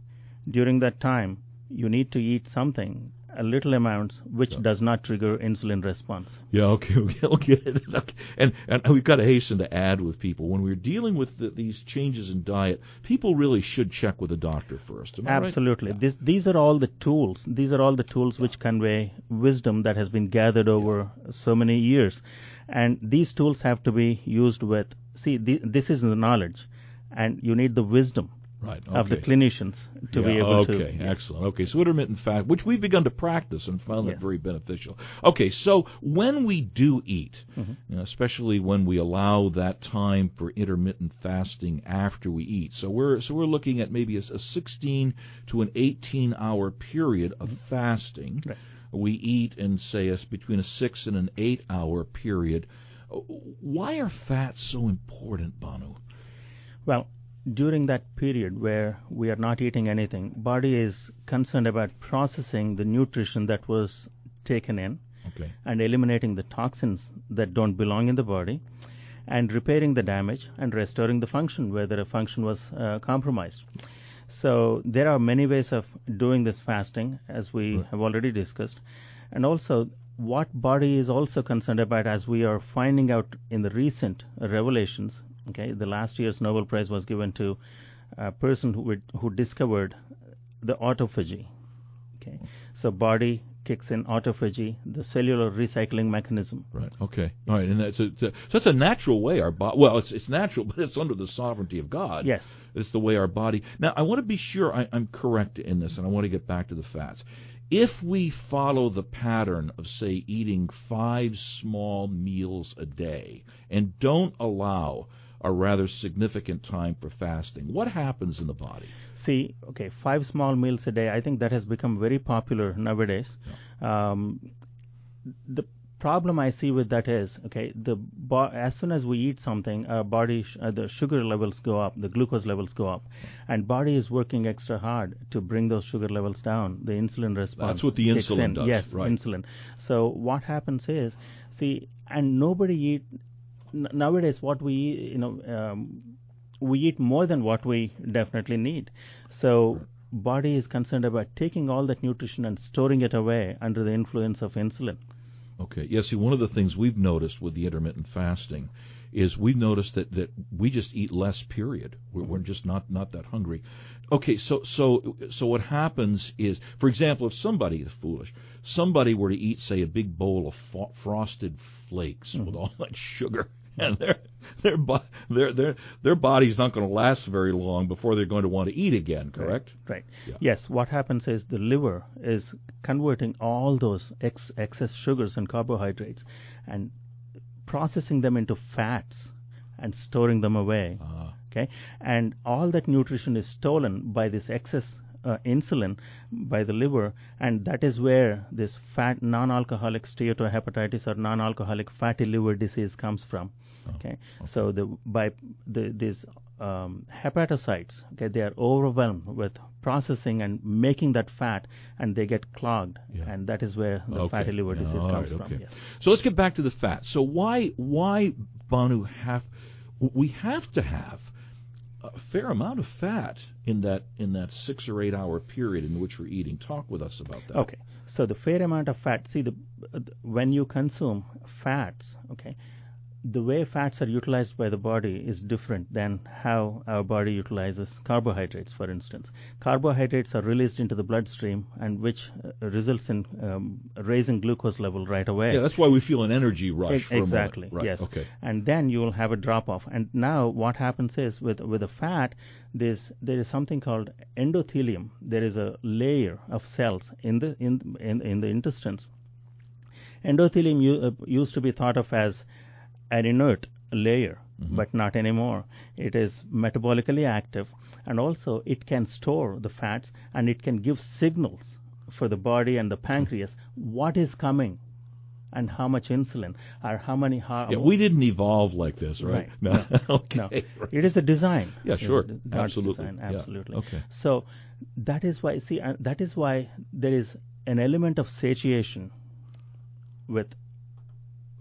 during 0.49 0.79
that 0.81 1.01
time, 1.01 1.39
you 1.69 1.89
need 1.89 2.13
to 2.13 2.21
eat 2.21 2.47
something 2.47 3.11
a 3.37 3.43
little 3.43 3.75
amounts, 3.75 4.23
which 4.31 4.55
yeah. 4.55 4.61
does 4.63 4.83
not 4.83 5.03
trigger 5.03 5.39
insulin 5.39 5.85
response. 5.85 6.39
Yeah, 6.51 6.65
okay, 6.65 6.95
okay, 7.23 7.63
okay. 7.95 8.15
And 8.37 8.53
and 8.69 8.87
we've 8.87 9.05
got 9.05 9.17
to 9.17 9.25
hasten 9.25 9.59
to 9.59 9.73
add 9.73 10.01
with 10.01 10.19
people 10.19 10.49
when 10.49 10.63
we're 10.63 10.75
dealing 10.75 11.15
with 11.15 11.39
the, 11.39 11.51
these 11.51 11.83
changes 11.83 12.31
in 12.31 12.43
diet, 12.43 12.81
people 13.03 13.35
really 13.35 13.61
should 13.61 13.91
check 13.91 14.21
with 14.21 14.33
a 14.33 14.37
doctor 14.37 14.79
first. 14.79 15.21
Absolutely. 15.25 15.93
Right? 15.93 15.97
Yeah. 15.97 16.01
This, 16.01 16.17
these 16.17 16.49
are 16.49 16.57
all 16.57 16.79
the 16.79 16.89
tools. 16.89 17.45
These 17.47 17.73
are 17.73 17.81
all 17.81 17.97
the 17.97 18.05
tools 18.05 18.39
which 18.39 18.59
convey 18.59 19.13
wisdom 19.29 19.83
that 19.83 19.97
has 19.97 20.09
been 20.09 20.29
gathered 20.29 20.69
over 20.69 21.11
so 21.31 21.55
many 21.55 21.79
years, 21.79 22.23
and 22.69 22.99
these 23.03 23.33
tools 23.33 23.63
have 23.63 23.83
to 23.85 23.93
be 23.93 24.21
used 24.25 24.63
with. 24.63 24.95
See, 25.15 25.37
the, 25.37 25.61
this 25.63 25.91
is 25.91 26.01
the 26.01 26.17
knowledge, 26.17 26.67
and 27.11 27.41
you 27.43 27.55
need 27.55 27.75
the 27.75 27.83
wisdom 27.83 28.31
right, 28.63 28.83
okay. 28.89 28.99
of 28.99 29.09
the 29.09 29.17
clinicians 29.17 29.79
to 30.13 30.21
yeah, 30.21 30.27
be 30.27 30.39
able 30.39 30.55
okay, 30.55 30.79
to. 30.79 30.85
Okay, 30.85 30.99
excellent. 31.01 31.47
Okay, 31.47 31.67
so 31.67 31.81
intermittent 31.81 32.19
fast, 32.19 32.47
which 32.47 32.65
we've 32.65 32.81
begun 32.81 33.05
to 33.05 33.11
practice 33.11 33.69
and 33.69 33.81
found 33.81 34.07
yes. 34.07 34.15
that 34.15 34.21
very 34.21 34.39
beneficial. 34.39 34.99
Okay, 35.23 35.51
so 35.51 35.87
when 36.01 36.45
we 36.45 36.61
do 36.61 37.03
eat, 37.05 37.45
mm-hmm. 37.59 37.73
you 37.89 37.97
know, 37.97 38.03
especially 38.03 38.61
when 38.61 38.85
we 38.85 38.99
allow 38.99 39.51
that 39.51 39.81
time 39.81 40.31
for 40.35 40.51
intermittent 40.51 41.13
fasting 41.21 41.83
after 41.87 42.31
we 42.31 42.45
eat, 42.45 42.73
so 42.73 42.89
we're 42.89 43.21
so 43.21 43.35
we're 43.35 43.47
looking 43.47 43.81
at 43.81 43.91
maybe 43.91 44.17
a, 44.17 44.21
a 44.21 44.39
16 44.39 45.15
to 45.47 45.63
an 45.63 45.71
18 45.75 46.35
hour 46.39 46.71
period 46.71 47.35
of 47.41 47.49
mm-hmm. 47.49 47.57
fasting. 47.57 48.43
Right. 48.47 48.59
We 48.93 49.13
eat 49.13 49.57
in 49.57 49.79
say 49.79 50.09
a, 50.09 50.19
between 50.29 50.59
a 50.59 50.63
six 50.63 51.07
and 51.07 51.17
an 51.17 51.31
eight 51.37 51.63
hour 51.71 52.05
period. 52.05 52.67
Why 53.09 54.01
are 54.01 54.09
fats 54.09 54.61
so 54.61 54.89
important, 54.89 55.59
Bhanu? 55.59 55.97
Well, 56.85 57.07
during 57.55 57.87
that 57.87 58.15
period 58.15 58.61
where 58.61 59.01
we 59.11 59.31
are 59.31 59.37
not 59.37 59.61
eating 59.61 59.89
anything, 59.89 60.33
body 60.37 60.77
is 60.77 61.11
concerned 61.27 61.67
about 61.67 61.91
processing 61.99 62.77
the 62.77 62.85
nutrition 62.85 63.47
that 63.47 63.67
was 63.67 64.09
taken 64.45 64.79
in 64.79 64.99
okay. 65.27 65.53
and 65.65 65.81
eliminating 65.81 66.35
the 66.35 66.45
toxins 66.45 67.13
that 67.31 67.53
don't 67.53 67.75
belong 67.75 68.09
in 68.09 68.15
the 68.15 68.23
body 68.23 68.61
and 69.27 69.53
repairing 69.53 69.95
the 69.95 70.03
damage 70.03 70.51
and 70.59 70.75
restoring 70.75 71.19
the 71.19 71.27
function 71.27 71.73
where 71.73 71.87
the 71.87 72.05
function 72.05 72.45
was 72.45 72.73
uh, 72.73 72.99
compromised. 73.01 73.63
So 74.29 74.81
there 74.85 75.09
are 75.09 75.19
many 75.19 75.47
ways 75.47 75.73
of 75.73 75.87
doing 76.17 76.45
this 76.45 76.61
fasting 76.61 77.19
as 77.29 77.53
we 77.53 77.77
right. 77.77 77.87
have 77.91 78.01
already 78.01 78.31
discussed. 78.31 78.81
And 79.33 79.45
also 79.45 79.91
what 80.17 80.49
body 80.53 80.97
is 80.97 81.11
also 81.11 81.43
concerned 81.43 81.81
about 81.81 82.07
as 82.07 82.29
we 82.29 82.45
are 82.45 82.61
finding 82.61 83.11
out 83.11 83.35
in 83.51 83.63
the 83.63 83.71
recent 83.71 84.25
revelations 84.39 85.23
Okay, 85.51 85.73
the 85.73 85.87
last 85.87 86.19
year's 86.19 86.41
Nobel 86.41 86.65
Prize 86.65 86.89
was 86.89 87.05
given 87.05 87.33
to 87.33 87.57
a 88.17 88.33
person 88.33 88.75
who 88.75 88.97
who 89.19 89.31
discovered 89.31 89.95
the 90.63 90.75
autophagy. 90.75 91.47
Okay, 92.17 92.39
so 92.75 92.91
body 92.91 93.43
kicks 93.65 93.91
in 93.91 94.05
autophagy, 94.05 94.77
the 94.85 95.05
cellular 95.05 95.51
recycling 95.51 96.07
mechanism. 96.07 96.65
Right. 96.73 96.93
Okay. 97.01 97.33
All 97.49 97.57
right. 97.57 97.69
And 97.69 97.81
that's 97.81 98.01
a, 98.01 98.11
so 98.19 98.33
that's 98.51 98.67
a 98.67 98.73
natural 98.73 99.21
way 99.21 99.41
our 99.41 99.51
body. 99.51 99.79
Well, 99.79 99.99
it's 99.99 100.13
it's 100.13 100.29
natural, 100.29 100.65
but 100.67 100.79
it's 100.79 100.97
under 100.97 101.15
the 101.15 101.27
sovereignty 101.27 101.79
of 101.79 101.91
God. 101.91 102.27
Yes. 102.27 102.53
It's 102.75 102.91
the 102.91 103.01
way 103.01 103.17
our 103.17 103.29
body. 103.29 103.63
Now, 103.79 103.93
I 103.97 104.03
want 104.03 104.19
to 104.19 104.23
be 104.23 104.37
sure 104.37 104.75
I, 104.75 104.89
I'm 104.93 105.09
correct 105.11 105.59
in 105.59 105.81
this, 105.81 105.99
and 105.99 106.07
I 106.07 106.11
want 106.11 106.25
to 106.25 106.29
get 106.29 106.47
back 106.47 106.69
to 106.69 106.75
the 106.75 106.83
fats. 106.83 107.25
If 107.71 108.03
we 108.03 108.29
follow 108.29 108.91
the 108.91 109.03
pattern 109.03 109.73
of, 109.79 109.87
say, 109.87 110.23
eating 110.27 110.69
five 110.69 111.39
small 111.39 112.07
meals 112.07 112.75
a 112.77 112.85
day 112.85 113.45
and 113.71 113.99
don't 113.99 114.35
allow 114.39 115.07
a 115.45 115.51
rather 115.51 115.87
significant 115.89 116.63
time 116.63 116.95
for 117.01 117.11
fasting, 117.11 117.73
what 117.73 117.89
happens 117.89 118.41
in 118.41 118.47
the 118.47 118.55
body? 118.55 118.87
See, 119.17 119.55
okay, 119.71 119.89
five 119.91 120.27
small 120.27 120.55
meals 120.57 120.87
a 120.87 120.93
day. 120.93 121.11
I 121.11 121.21
think 121.21 121.41
that 121.41 121.53
has 121.53 121.65
become 121.65 121.99
very 121.99 122.19
popular 122.19 122.75
nowadays. 122.75 123.37
Um, 123.81 124.41
the 125.49 125.65
problem 125.99 126.39
I 126.41 126.51
see 126.51 126.73
with 126.73 126.89
that 126.91 127.07
is, 127.07 127.39
okay, 127.47 127.73
the 127.77 127.95
bo- 127.97 128.49
as 128.49 128.75
soon 128.75 128.91
as 128.91 129.07
we 129.07 129.19
eat 129.19 129.39
something, 129.39 129.87
our 129.87 130.03
body 130.03 130.43
sh- 130.43 130.57
uh, 130.61 130.73
the 130.73 130.89
sugar 130.89 131.25
levels 131.25 131.61
go 131.61 131.81
up, 131.81 131.95
the 131.97 132.09
glucose 132.09 132.45
levels 132.45 132.73
go 132.73 132.89
up, 132.89 133.07
and 133.47 133.69
body 133.69 133.95
is 133.95 134.11
working 134.11 134.47
extra 134.49 134.79
hard 134.79 135.17
to 135.31 135.41
bring 135.41 135.69
those 135.69 135.85
sugar 135.85 136.09
levels 136.09 136.43
down. 136.43 136.81
The 136.83 136.93
insulin 136.93 137.37
response. 137.37 137.69
That's 137.75 137.85
what 137.85 137.95
the 137.97 138.09
insulin 138.09 138.45
in. 138.47 138.55
does, 138.55 138.67
Yes, 138.67 138.93
right. 138.93 139.11
insulin. 139.13 139.45
So 139.77 140.09
what 140.09 140.43
happens 140.43 140.89
is, 140.89 141.17
see, 141.51 141.89
and 142.09 142.41
nobody 142.41 142.75
eat 142.77 143.05
nowadays. 143.73 144.43
What 144.43 144.63
we 144.63 144.75
eat, 144.75 145.13
you 145.13 145.19
know. 145.19 145.41
Um, 145.47 146.19
we 146.63 146.79
eat 146.79 146.99
more 147.01 147.27
than 147.27 147.43
what 147.43 147.67
we 147.67 147.93
definitely 148.11 148.57
need. 148.57 148.91
So 149.31 149.81
body 150.13 150.55
is 150.55 150.67
concerned 150.69 151.05
about 151.05 151.35
taking 151.35 151.69
all 151.69 151.87
that 151.87 152.03
nutrition 152.03 152.45
and 152.45 152.59
storing 152.59 153.01
it 153.01 153.15
away 153.15 153.57
under 153.61 153.83
the 153.83 153.93
influence 153.93 154.43
of 154.43 154.55
insulin. 154.55 154.99
Okay. 155.61 155.87
Yeah. 155.91 156.03
See, 156.03 156.17
one 156.17 156.33
of 156.33 156.39
the 156.39 156.49
things 156.49 156.77
we've 156.77 156.97
noticed 156.97 157.41
with 157.41 157.55
the 157.55 157.67
intermittent 157.67 158.07
fasting 158.07 158.69
is 159.13 159.37
we've 159.37 159.57
noticed 159.57 159.97
that, 159.97 160.11
that 160.13 160.31
we 160.57 160.71
just 160.71 160.95
eat 160.95 161.11
less. 161.11 161.43
Period. 161.43 161.97
We're, 162.13 162.23
we're 162.23 162.39
just 162.39 162.65
not 162.65 162.91
not 162.91 163.13
that 163.13 163.25
hungry. 163.25 163.63
Okay. 164.11 164.37
So 164.37 164.63
so 164.63 165.17
so 165.31 165.47
what 165.47 165.63
happens 165.63 166.33
is, 166.39 166.61
for 166.79 166.89
example, 166.89 167.27
if 167.27 167.35
somebody 167.35 167.83
is 167.83 167.93
foolish, 167.93 168.33
somebody 168.63 169.15
were 169.15 169.31
to 169.31 169.37
eat, 169.37 169.61
say, 169.61 169.83
a 169.83 169.87
big 169.87 170.17
bowl 170.17 170.47
of 170.49 170.55
fo- 170.55 170.93
frosted 170.95 171.59
flakes 171.59 172.35
with 172.35 172.55
all 172.55 172.73
that 172.79 172.97
sugar. 172.97 173.49
And 173.79 173.97
their 173.97 174.17
their 174.63 174.77
their 175.31 175.53
their 175.53 175.77
their 176.03 176.15
body's 176.15 176.59
not 176.59 176.73
going 176.73 176.87
to 176.87 176.93
last 176.93 177.27
very 177.27 177.53
long 177.53 177.89
before 177.89 178.15
they're 178.15 178.27
going 178.27 178.43
to 178.43 178.49
want 178.49 178.69
to 178.69 178.75
eat 178.75 178.95
again. 178.95 179.31
Correct? 179.31 179.73
Right. 179.89 180.05
Yeah. 180.27 180.35
Yes. 180.41 180.69
What 180.69 180.89
happens 180.89 181.27
is 181.27 181.47
the 181.47 181.59
liver 181.59 182.05
is 182.23 182.55
converting 182.83 183.35
all 183.41 183.79
those 183.79 184.13
ex- 184.21 184.53
excess 184.57 184.93
sugars 184.95 185.37
and 185.37 185.49
carbohydrates 185.49 186.25
and 186.67 186.91
processing 187.67 188.21
them 188.21 188.37
into 188.37 188.57
fats 188.57 189.31
and 189.79 189.95
storing 189.95 190.41
them 190.43 190.57
away. 190.57 190.99
Ah. 191.01 191.33
Okay. 191.51 191.69
And 192.01 192.35
all 192.45 192.71
that 192.71 192.89
nutrition 192.89 193.37
is 193.37 193.47
stolen 193.47 194.13
by 194.13 194.29
this 194.29 194.51
excess 194.51 195.01
uh, 195.25 195.39
insulin 195.45 195.97
by 196.33 196.65
the 196.65 196.73
liver, 196.73 197.13
and 197.41 197.65
that 197.65 197.85
is 197.85 198.01
where 198.01 198.47
this 198.51 198.77
fat 198.95 199.23
non-alcoholic 199.23 200.05
steatohepatitis 200.05 201.07
or 201.07 201.15
non-alcoholic 201.15 201.91
fatty 201.91 202.25
liver 202.25 202.55
disease 202.55 202.97
comes 202.97 203.25
from. 203.25 203.51
Okay. 203.97 204.17
So 204.47 204.73
the 204.73 204.87
by 205.05 205.31
the 205.67 205.91
these 205.91 206.25
um, 206.61 207.07
hepatocytes, 207.13 208.05
okay, 208.13 208.29
they 208.29 208.41
are 208.43 208.53
overwhelmed 208.57 209.27
with 209.27 209.59
processing 209.83 210.43
and 210.43 210.61
making 210.65 211.13
that 211.15 211.29
fat, 211.31 211.67
and 211.99 212.15
they 212.15 212.27
get 212.27 212.53
clogged, 212.53 212.99
Yeah. 213.13 213.25
and 213.29 213.49
that 213.49 213.63
is 213.65 213.77
where 213.77 214.05
the 214.09 214.21
Okay. 214.21 214.29
fatty 214.31 214.53
liver 214.53 214.77
disease 214.77 215.03
comes 215.05 215.33
right, 215.33 215.41
from. 215.41 215.43
okay. 215.53 215.59
Yes. 215.63 215.73
So 216.01 216.11
let's 216.11 216.23
get 216.23 216.37
back 216.37 216.55
to 216.57 216.63
the 216.63 216.71
fat. 216.71 217.05
So 217.05 217.23
why 217.23 217.69
why 217.77 218.33
Bhanu 218.71 219.07
have 219.25 219.43
we 220.01 220.29
have 220.29 220.71
to 220.73 220.83
have 220.83 221.21
a 222.03 222.19
fair 222.19 222.51
amount 222.51 222.79
of 222.79 222.87
fat 222.87 223.39
in 223.67 223.83
that 223.83 224.03
in 224.19 224.33
that 224.35 224.53
six 224.53 224.89
or 224.89 225.03
eight 225.03 225.15
hour 225.15 225.41
period 225.41 225.85
in 225.85 226.01
which 226.01 226.19
we're 226.19 226.27
eating. 226.27 226.59
Talk 226.59 226.91
with 226.91 227.03
us 227.03 227.21
about 227.21 227.47
that. 227.49 227.57
Okay. 227.57 227.77
So 228.07 228.27
the 228.27 228.35
fair 228.35 228.63
amount 228.63 228.89
of 228.89 228.97
fat. 228.97 229.29
See, 229.29 229.43
the 229.43 229.55
when 230.23 230.53
you 230.53 230.65
consume 230.65 231.25
fats, 231.47 232.17
okay, 232.33 232.57
the 233.25 233.43
way 233.43 233.65
fats 233.65 234.03
are 234.03 234.09
utilized 234.09 234.57
by 234.57 234.69
the 234.69 234.77
body 234.77 235.17
is 235.17 235.41
different 235.41 235.93
than 235.93 236.19
how 236.29 236.83
our 236.89 237.05
body 237.05 237.33
utilizes 237.33 238.01
carbohydrates. 238.03 238.73
For 238.73 238.91
instance, 238.91 239.31
carbohydrates 239.61 240.35
are 240.35 240.43
released 240.43 240.81
into 240.81 240.97
the 240.97 241.05
bloodstream, 241.05 241.67
and 241.81 242.01
which 242.01 242.31
uh, 242.45 242.51
results 242.67 243.11
in 243.11 243.25
um, 243.41 243.81
raising 243.97 244.41
glucose 244.41 244.81
level 244.81 245.07
right 245.07 245.29
away. 245.29 245.55
Yeah, 245.55 245.61
that's 245.61 245.79
why 245.79 245.87
we 245.87 246.01
feel 246.01 246.25
an 246.25 246.33
energy 246.33 246.73
rush. 246.73 246.95
Ex- 246.95 247.05
for 247.05 247.15
a 247.15 247.19
exactly. 247.21 247.69
Right. 247.71 247.85
Yes. 247.85 248.03
Okay. 248.03 248.27
And 248.43 248.67
then 248.67 248.89
you 248.89 248.99
will 249.01 249.13
have 249.13 249.31
a 249.31 249.37
drop 249.37 249.69
off. 249.69 249.87
And 249.93 250.09
now 250.13 250.49
what 250.49 250.77
happens 250.77 251.17
is 251.17 251.41
with 251.41 251.61
with 251.61 251.83
a 251.85 251.89
fat, 251.89 252.35
this 252.75 253.13
there 253.23 253.39
is 253.39 253.47
something 253.47 253.79
called 253.81 254.11
endothelium. 254.37 255.11
There 255.21 255.45
is 255.45 255.57
a 255.57 255.79
layer 255.85 256.41
of 256.51 256.67
cells 256.67 257.13
in 257.23 257.39
the 257.39 257.57
in 257.61 257.97
in, 258.01 258.21
in 258.23 258.41
the 258.41 258.49
intestines. 258.49 259.09
Endothelium 260.25 260.83
u- 260.83 261.01
uh, 261.07 261.11
used 261.27 261.55
to 261.55 261.61
be 261.61 261.71
thought 261.73 261.97
of 261.97 262.13
as 262.13 262.45
an 263.13 263.27
inert 263.27 263.67
layer, 263.93 264.39
but 264.59 264.93
not 264.95 265.17
anymore. 265.17 265.65
It 265.97 266.15
is 266.15 266.45
metabolically 266.65 267.27
active, 267.27 267.69
and 268.07 268.19
also 268.19 268.63
it 268.65 268.87
can 268.87 269.07
store 269.07 269.59
the 269.61 269.69
fats 269.69 270.13
and 270.35 270.49
it 270.49 270.63
can 270.63 270.79
give 270.79 271.01
signals 271.01 271.77
for 272.11 272.29
the 272.29 272.37
body 272.37 272.77
and 272.77 272.91
the 272.91 272.97
pancreas 272.97 273.57
what 273.75 274.17
is 274.17 274.35
coming 274.35 274.79
and 275.53 275.71
how 275.71 275.87
much 275.89 276.09
insulin 276.09 276.55
or 276.83 276.97
how 276.97 277.17
many 277.17 277.39
how 277.39 277.69
Yeah, 277.71 277.79
we 277.79 277.97
didn't 277.97 278.23
evolve 278.23 278.75
like 278.75 278.97
this, 278.97 279.23
right? 279.23 279.35
Right. 279.35 279.51
No. 279.61 279.85
okay. 280.17 280.39
no, 280.39 280.49
right. 280.53 280.89
it 280.91 281.05
is 281.05 281.17
a 281.17 281.23
design. 281.23 281.73
Yeah, 281.85 281.97
sure. 281.97 282.27
Absolutely. 282.53 283.05
design, 283.05 283.19
Yeah. 283.21 283.39
absolutely. 283.39 283.77
Okay. 283.77 284.03
So 284.09 284.45
that 284.97 285.25
is 285.25 285.43
why 285.43 285.59
see 285.59 285.81
uh, 285.81 285.95
that 286.01 286.21
is 286.21 286.37
why 286.37 286.71
there 286.93 287.13
is 287.13 287.37
an 287.67 287.79
element 287.79 288.19
of 288.19 288.31
satiation 288.31 289.11
with 290.29 290.55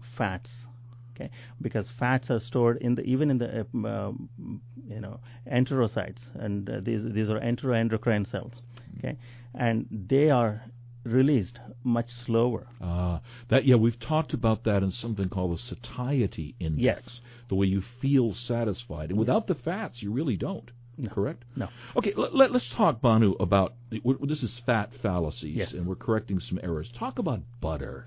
fats. 0.00 0.66
Okay, 1.14 1.30
because 1.60 1.90
fats 1.90 2.30
are 2.30 2.40
stored 2.40 2.78
in 2.78 2.94
the 2.94 3.02
even 3.02 3.30
in 3.30 3.38
the 3.38 3.60
uh, 3.60 3.88
um, 3.88 4.30
you 4.88 5.00
know 5.00 5.20
enterocytes, 5.50 6.22
and 6.34 6.68
uh, 6.68 6.80
these 6.80 7.04
these 7.04 7.28
are 7.30 7.38
enteroendocrine 7.38 8.26
cells. 8.26 8.62
Okay, 8.98 9.18
and 9.54 9.86
they 9.90 10.30
are 10.30 10.62
released 11.04 11.58
much 11.82 12.10
slower. 12.10 12.66
Uh, 12.80 13.18
that 13.48 13.64
yeah, 13.64 13.76
we've 13.76 13.98
talked 13.98 14.32
about 14.32 14.64
that 14.64 14.82
in 14.82 14.90
something 14.90 15.28
called 15.28 15.52
the 15.52 15.58
satiety 15.58 16.54
index. 16.58 16.82
Yes. 16.82 17.20
The 17.48 17.56
way 17.56 17.66
you 17.66 17.82
feel 17.82 18.32
satisfied, 18.34 19.10
and 19.10 19.18
without 19.18 19.46
the 19.46 19.54
fats, 19.54 20.02
you 20.02 20.12
really 20.12 20.36
don't. 20.36 20.70
Correct. 21.10 21.42
No. 21.56 21.68
Okay, 21.96 22.12
let, 22.14 22.34
let, 22.34 22.54
us 22.54 22.68
talk, 22.68 23.00
Bhanu, 23.00 23.34
about 23.40 23.74
this 23.90 24.42
is 24.42 24.58
fat 24.58 24.94
fallacies, 24.94 25.56
Yes. 25.56 25.72
and 25.72 25.86
we're 25.86 25.94
correcting 25.96 26.38
some 26.38 26.60
errors. 26.62 26.90
Talk 26.90 27.18
about 27.18 27.40
butter. 27.60 28.04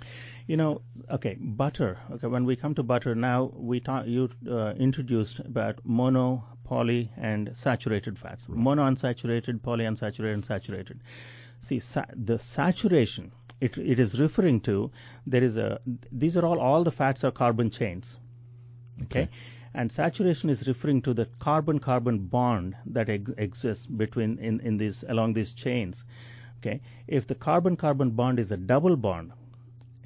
You 0.48 0.58
know, 0.58 0.82
okay, 1.10 1.38
butter. 1.40 1.98
Okay, 2.12 2.28
when 2.28 2.46
we 2.46 2.56
come 2.56 2.76
to 2.76 2.84
butter, 2.84 3.16
now 3.16 3.52
we 3.56 3.80
talk. 3.80 4.06
You 4.06 4.30
uh, 4.50 4.74
introduced 4.74 5.40
about 5.40 5.80
mono, 5.84 6.44
poly, 6.64 7.12
and 7.18 7.50
saturated 7.58 8.20
fats. 8.20 8.48
Mono 8.48 8.84
unsaturated, 8.84 9.64
poly 9.64 9.86
unsaturated, 9.86 10.34
and 10.36 10.46
saturated. 10.46 11.00
See, 11.60 11.80
sa- 11.80 12.06
the 12.14 12.38
saturation 12.38 13.32
it, 13.62 13.78
it 13.78 14.00
is 14.00 14.20
referring 14.20 14.62
to 14.62 14.92
there 15.26 15.44
is 15.44 15.58
a. 15.58 15.80
These 16.12 16.38
are 16.38 16.46
all 16.46 16.60
all 16.60 16.84
the 16.84 16.92
fats 16.92 17.24
are 17.24 17.32
carbon 17.32 17.70
chains. 17.70 18.18
Okay. 19.04 19.30
And 19.74 19.92
saturation 19.92 20.50
is 20.50 20.68
referring 20.68 21.02
to 21.02 21.14
the 21.14 21.28
carbon-carbon 21.40 22.20
bond 22.28 22.78
that 22.86 23.10
ex- 23.10 23.32
exists 23.38 23.86
between 23.86 24.38
in, 24.40 24.62
in 24.62 24.78
these 24.78 25.04
along 25.10 25.34
these 25.34 25.52
chains. 25.54 26.06
Okay. 26.60 26.82
If 27.08 27.28
the 27.28 27.36
carbon-carbon 27.36 28.12
bond 28.12 28.40
is 28.40 28.52
a 28.52 28.58
double 28.58 28.96
bond, 28.96 29.32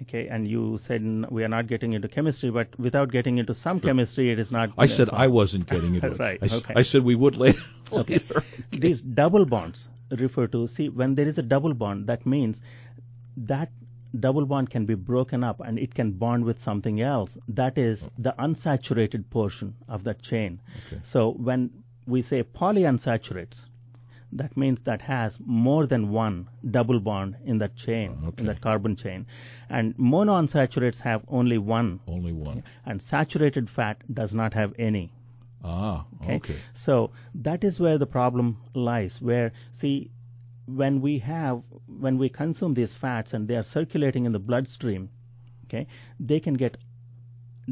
okay, 0.03 0.27
and 0.27 0.47
you 0.47 0.77
said 0.77 1.03
we 1.29 1.43
are 1.43 1.47
not 1.47 1.67
getting 1.67 1.93
into 1.93 2.07
chemistry, 2.07 2.49
but 2.49 2.67
without 2.79 3.11
getting 3.11 3.37
into 3.37 3.53
some 3.53 3.79
chemistry, 3.79 4.31
it 4.31 4.39
is 4.39 4.51
not. 4.51 4.71
I 4.77 4.87
said 4.87 5.09
I 5.11 5.27
wasn't 5.27 5.69
getting 5.73 5.95
into 5.95 6.11
it. 6.11 6.19
Right, 6.19 6.39
I, 6.41 6.55
okay. 6.55 6.73
I 6.75 6.81
said 6.83 7.03
we 7.03 7.15
would 7.15 7.37
later. 7.45 7.61
later. 7.91 8.43
These 8.71 9.01
double 9.01 9.45
bonds 9.45 9.87
refer 10.11 10.47
to 10.47 10.67
see 10.67 10.89
when 10.89 11.15
there 11.15 11.27
is 11.27 11.37
a 11.37 11.43
double 11.43 11.73
bond, 11.73 12.07
that 12.07 12.25
means 12.25 12.61
that 13.37 13.71
double 14.19 14.45
bond 14.45 14.69
can 14.69 14.85
be 14.85 14.95
broken 14.95 15.43
up 15.43 15.59
and 15.59 15.77
it 15.77 15.93
can 15.93 16.11
bond 16.11 16.43
with 16.45 16.61
something 16.61 17.01
else. 17.01 17.37
That 17.49 17.77
is 17.77 18.03
oh. 18.03 18.11
the 18.17 18.33
unsaturated 18.39 19.29
portion 19.29 19.75
of 19.87 20.03
that 20.05 20.21
chain. 20.21 20.61
Okay. 20.87 21.01
So 21.03 21.31
when 21.31 21.69
we 22.07 22.21
say 22.21 22.43
polyunsaturates, 22.43 23.65
that 24.31 24.55
means 24.55 24.81
that 24.81 25.01
has 25.01 25.37
more 25.45 25.85
than 25.87 26.09
one 26.09 26.47
double 26.71 26.99
bond 26.99 27.35
in 27.45 27.57
that 27.59 27.75
chain, 27.75 28.17
Okay. 28.27 28.41
in 28.41 28.45
that 28.45 28.61
carbon 28.61 28.95
chain. 28.95 29.25
And 29.69 29.95
monounsaturates 29.97 31.01
have 31.01 31.23
only 31.27 31.57
one, 31.57 31.99
Only 32.07 32.33
one. 32.33 32.63
and 32.85 33.01
saturated 33.01 33.69
fat 33.69 34.03
does 34.13 34.33
not 34.35 34.53
have 34.53 34.73
any. 34.77 35.11
Ah, 35.63 36.05
okay. 36.21 36.35
Okay. 36.35 36.55
So 36.73 37.11
that 37.35 37.63
is 37.63 37.79
where 37.79 37.97
the 37.97 38.05
problem 38.07 38.57
lies. 38.73 39.21
Where 39.21 39.51
see, 39.71 40.11
when 40.67 41.01
we 41.01 41.19
have 41.19 41.61
when 41.99 42.17
we 42.17 42.29
consume 42.29 42.73
these 42.75 42.93
fats 42.93 43.33
and 43.33 43.47
they 43.47 43.55
are 43.55 43.63
circulating 43.63 44.25
in 44.25 44.31
the 44.31 44.39
bloodstream, 44.39 45.09
okay, 45.65 45.87
they 46.19 46.39
can 46.39 46.53
get 46.53 46.77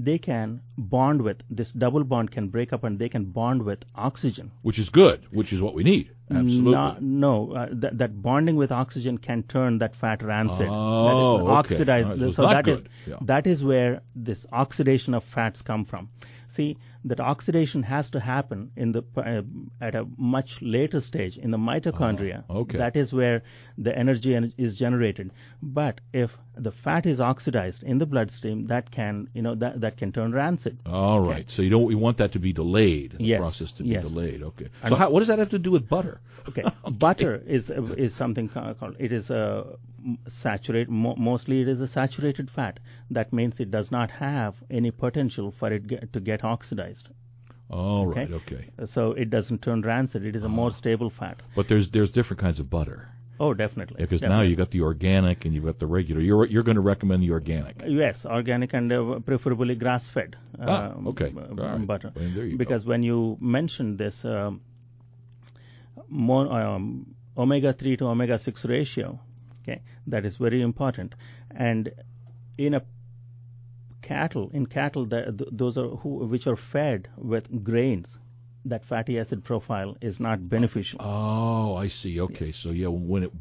they 0.04 0.18
can 0.18 0.62
bond 0.78 1.22
with 1.22 1.44
this 1.50 1.72
double 1.72 2.04
bond 2.04 2.32
can 2.32 2.50
break 2.50 2.72
up 2.74 2.84
and 2.84 3.00
they 3.00 3.10
can 3.10 3.26
bond 3.26 3.64
with 3.64 3.84
oxygen. 3.96 4.52
Which 4.62 4.80
is 4.80 4.90
good, 4.90 5.26
which 5.32 5.52
is 5.54 5.62
what 5.62 5.74
we 5.74 5.84
need. 5.84 6.12
Absolutely. 6.30 6.72
No, 6.72 6.98
no 7.00 7.52
uh, 7.54 7.68
that, 7.72 7.98
that 7.98 8.22
bonding 8.22 8.56
with 8.58 8.72
oxygen 8.72 9.18
can 9.18 9.44
turn 9.44 9.78
that 9.80 9.96
fat 9.96 10.22
rancid. 10.22 10.68
Oh, 10.70 11.46
that 11.46 11.52
oxidize. 11.52 12.08
Right, 12.08 12.20
so 12.20 12.30
so 12.30 12.42
that 12.44 12.68
is. 12.68 12.84
Yeah. 13.06 13.16
that 13.22 13.48
is 13.48 13.64
where 13.64 14.02
this 14.16 14.46
oxidation 14.52 15.14
of 15.14 15.24
fats 15.24 15.62
come 15.62 15.86
from. 15.86 16.10
See, 16.50 16.78
that 17.08 17.20
oxidation 17.20 17.84
has 17.84 18.10
to 18.12 18.20
happen 18.20 18.72
in 18.76 18.92
the 18.92 19.04
uh, 19.18 19.42
at 19.82 19.96
a 19.96 20.06
much 20.18 20.62
later 20.62 21.00
stage 21.02 21.38
in 21.38 21.52
the 21.52 21.58
mitochondria. 21.58 22.44
Oh, 22.50 22.60
okay. 22.60 22.78
That 22.78 22.96
is 22.96 23.14
where 23.14 23.44
the 23.78 23.98
energy 23.98 24.36
en- 24.36 24.54
is 24.58 24.76
generated. 24.76 25.32
But 25.62 26.02
if 26.14 26.38
the 26.56 26.72
fat 26.72 27.06
is 27.06 27.22
oxidized 27.22 27.84
in 27.84 27.98
the 27.98 28.06
bloodstream, 28.06 28.68
that 28.68 28.92
can 28.92 29.30
you 29.34 29.42
know 29.42 29.56
that 29.56 29.82
that 29.82 29.98
can 29.98 30.12
turn 30.12 30.32
rancid. 30.32 30.78
All 30.86 31.20
right. 31.20 31.50
So 31.50 31.62
you 31.62 31.70
don't 31.70 31.86
we 31.86 31.96
want 31.96 32.18
that 32.18 32.32
to 32.34 32.40
be 32.40 32.54
delayed. 32.54 33.14
The 33.18 33.24
Yes, 33.24 33.42
process 33.42 33.72
to 33.74 33.84
be 33.84 33.90
yes. 33.90 34.10
delayed. 34.10 34.44
Okay. 34.44 34.70
So 34.88 34.96
how, 34.96 35.10
what 35.10 35.20
does 35.20 35.28
that 35.28 35.40
have 35.40 35.50
to 35.50 35.60
do 35.60 35.72
with 35.72 35.88
butter? 35.88 36.20
Okay. 36.50 36.64
Butter 36.90 37.36
is 37.46 37.70
is 37.70 38.16
something 38.16 38.48
called 38.48 38.96
it 39.00 39.12
is 39.12 39.30
a 39.30 39.78
saturate 40.28 40.90
mo- 40.90 41.16
mostly 41.18 41.62
it 41.62 41.68
is 41.68 41.82
a 41.82 41.88
saturated 41.88 42.50
fat. 42.52 42.80
That 43.12 43.34
means 43.34 43.60
it 43.60 43.72
does 43.72 43.92
not 43.92 44.12
have 44.12 44.56
any 44.70 44.92
potential 44.92 45.52
for 45.52 45.72
it 45.74 45.88
get, 45.88 46.14
to 46.14 46.20
get 46.20 46.44
oxidized. 46.44 47.10
All 47.70 48.10
Okay. 48.10 48.22
right. 48.22 48.32
Okay. 48.34 48.70
So 48.86 49.12
it 49.12 49.30
doesn't 49.30 49.62
turn 49.62 49.82
rancid. 49.82 50.26
It 50.26 50.36
is 50.36 50.44
a 50.44 50.48
Ah. 50.48 50.60
more 50.62 50.72
stable 50.72 51.10
fat. 51.10 51.42
But 51.56 51.68
there's 51.68 51.90
there's 51.90 52.12
different 52.12 52.40
kinds 52.42 52.60
of 52.60 52.70
butter. 52.70 53.10
Oh, 53.40 53.54
definitely. 53.54 53.98
Because 54.00 54.22
now 54.24 54.42
you 54.42 54.56
got 54.56 54.72
the 54.72 54.82
organic 54.82 55.46
and 55.46 55.54
you've 55.54 55.66
got 55.66 55.78
the 55.78 55.86
regular. 55.86 56.22
You're 56.22 56.46
you're 56.46 56.64
going 56.64 56.76
to 56.78 56.82
recommend 56.82 57.22
the 57.22 57.32
organic. 57.32 57.84
Yes, 57.86 58.26
organic 58.26 58.74
and 58.74 58.92
uh, 58.92 59.20
preferably 59.20 59.76
grass-fed 59.76 60.36
Ah, 60.60 60.94
um, 60.94 61.08
okay. 61.10 61.30
right. 61.36 61.86
butter. 61.86 62.12
Well, 62.16 62.24
you 62.26 62.52
go. 62.52 62.58
because 62.58 62.84
when 62.86 63.04
you 63.04 63.38
mentioned 63.40 64.00
this 64.00 64.26
um, 64.26 64.62
mo- 66.10 66.50
um, 66.50 67.16
omega-3 67.38 67.98
to 68.00 68.06
omega-6 68.08 68.68
ratio, 68.68 69.20
okay, 69.68 69.82
that 70.08 70.26
is 70.26 70.38
very 70.38 70.62
important. 70.62 71.16
And 71.52 71.92
in 72.58 72.74
a 72.74 72.82
cattle, 74.02 74.50
in 74.54 74.66
cattle, 74.66 75.06
that, 75.08 75.38
th- 75.38 75.50
those 75.52 75.78
are 75.78 75.90
who 75.90 76.26
which 76.28 76.48
are 76.48 76.56
fed 76.56 77.10
with 77.18 77.64
grains, 77.64 78.20
that 78.66 78.86
fatty 78.86 79.20
acid 79.20 79.44
profile 79.44 79.98
is 80.02 80.20
not 80.20 80.50
beneficial. 80.50 81.00
Oh, 81.02 81.76
I 81.76 81.88
see. 81.88 82.22
Okay, 82.22 82.52
so 82.52 82.72
yeah, 82.72 82.88
when 82.88 83.24
it 83.24 83.32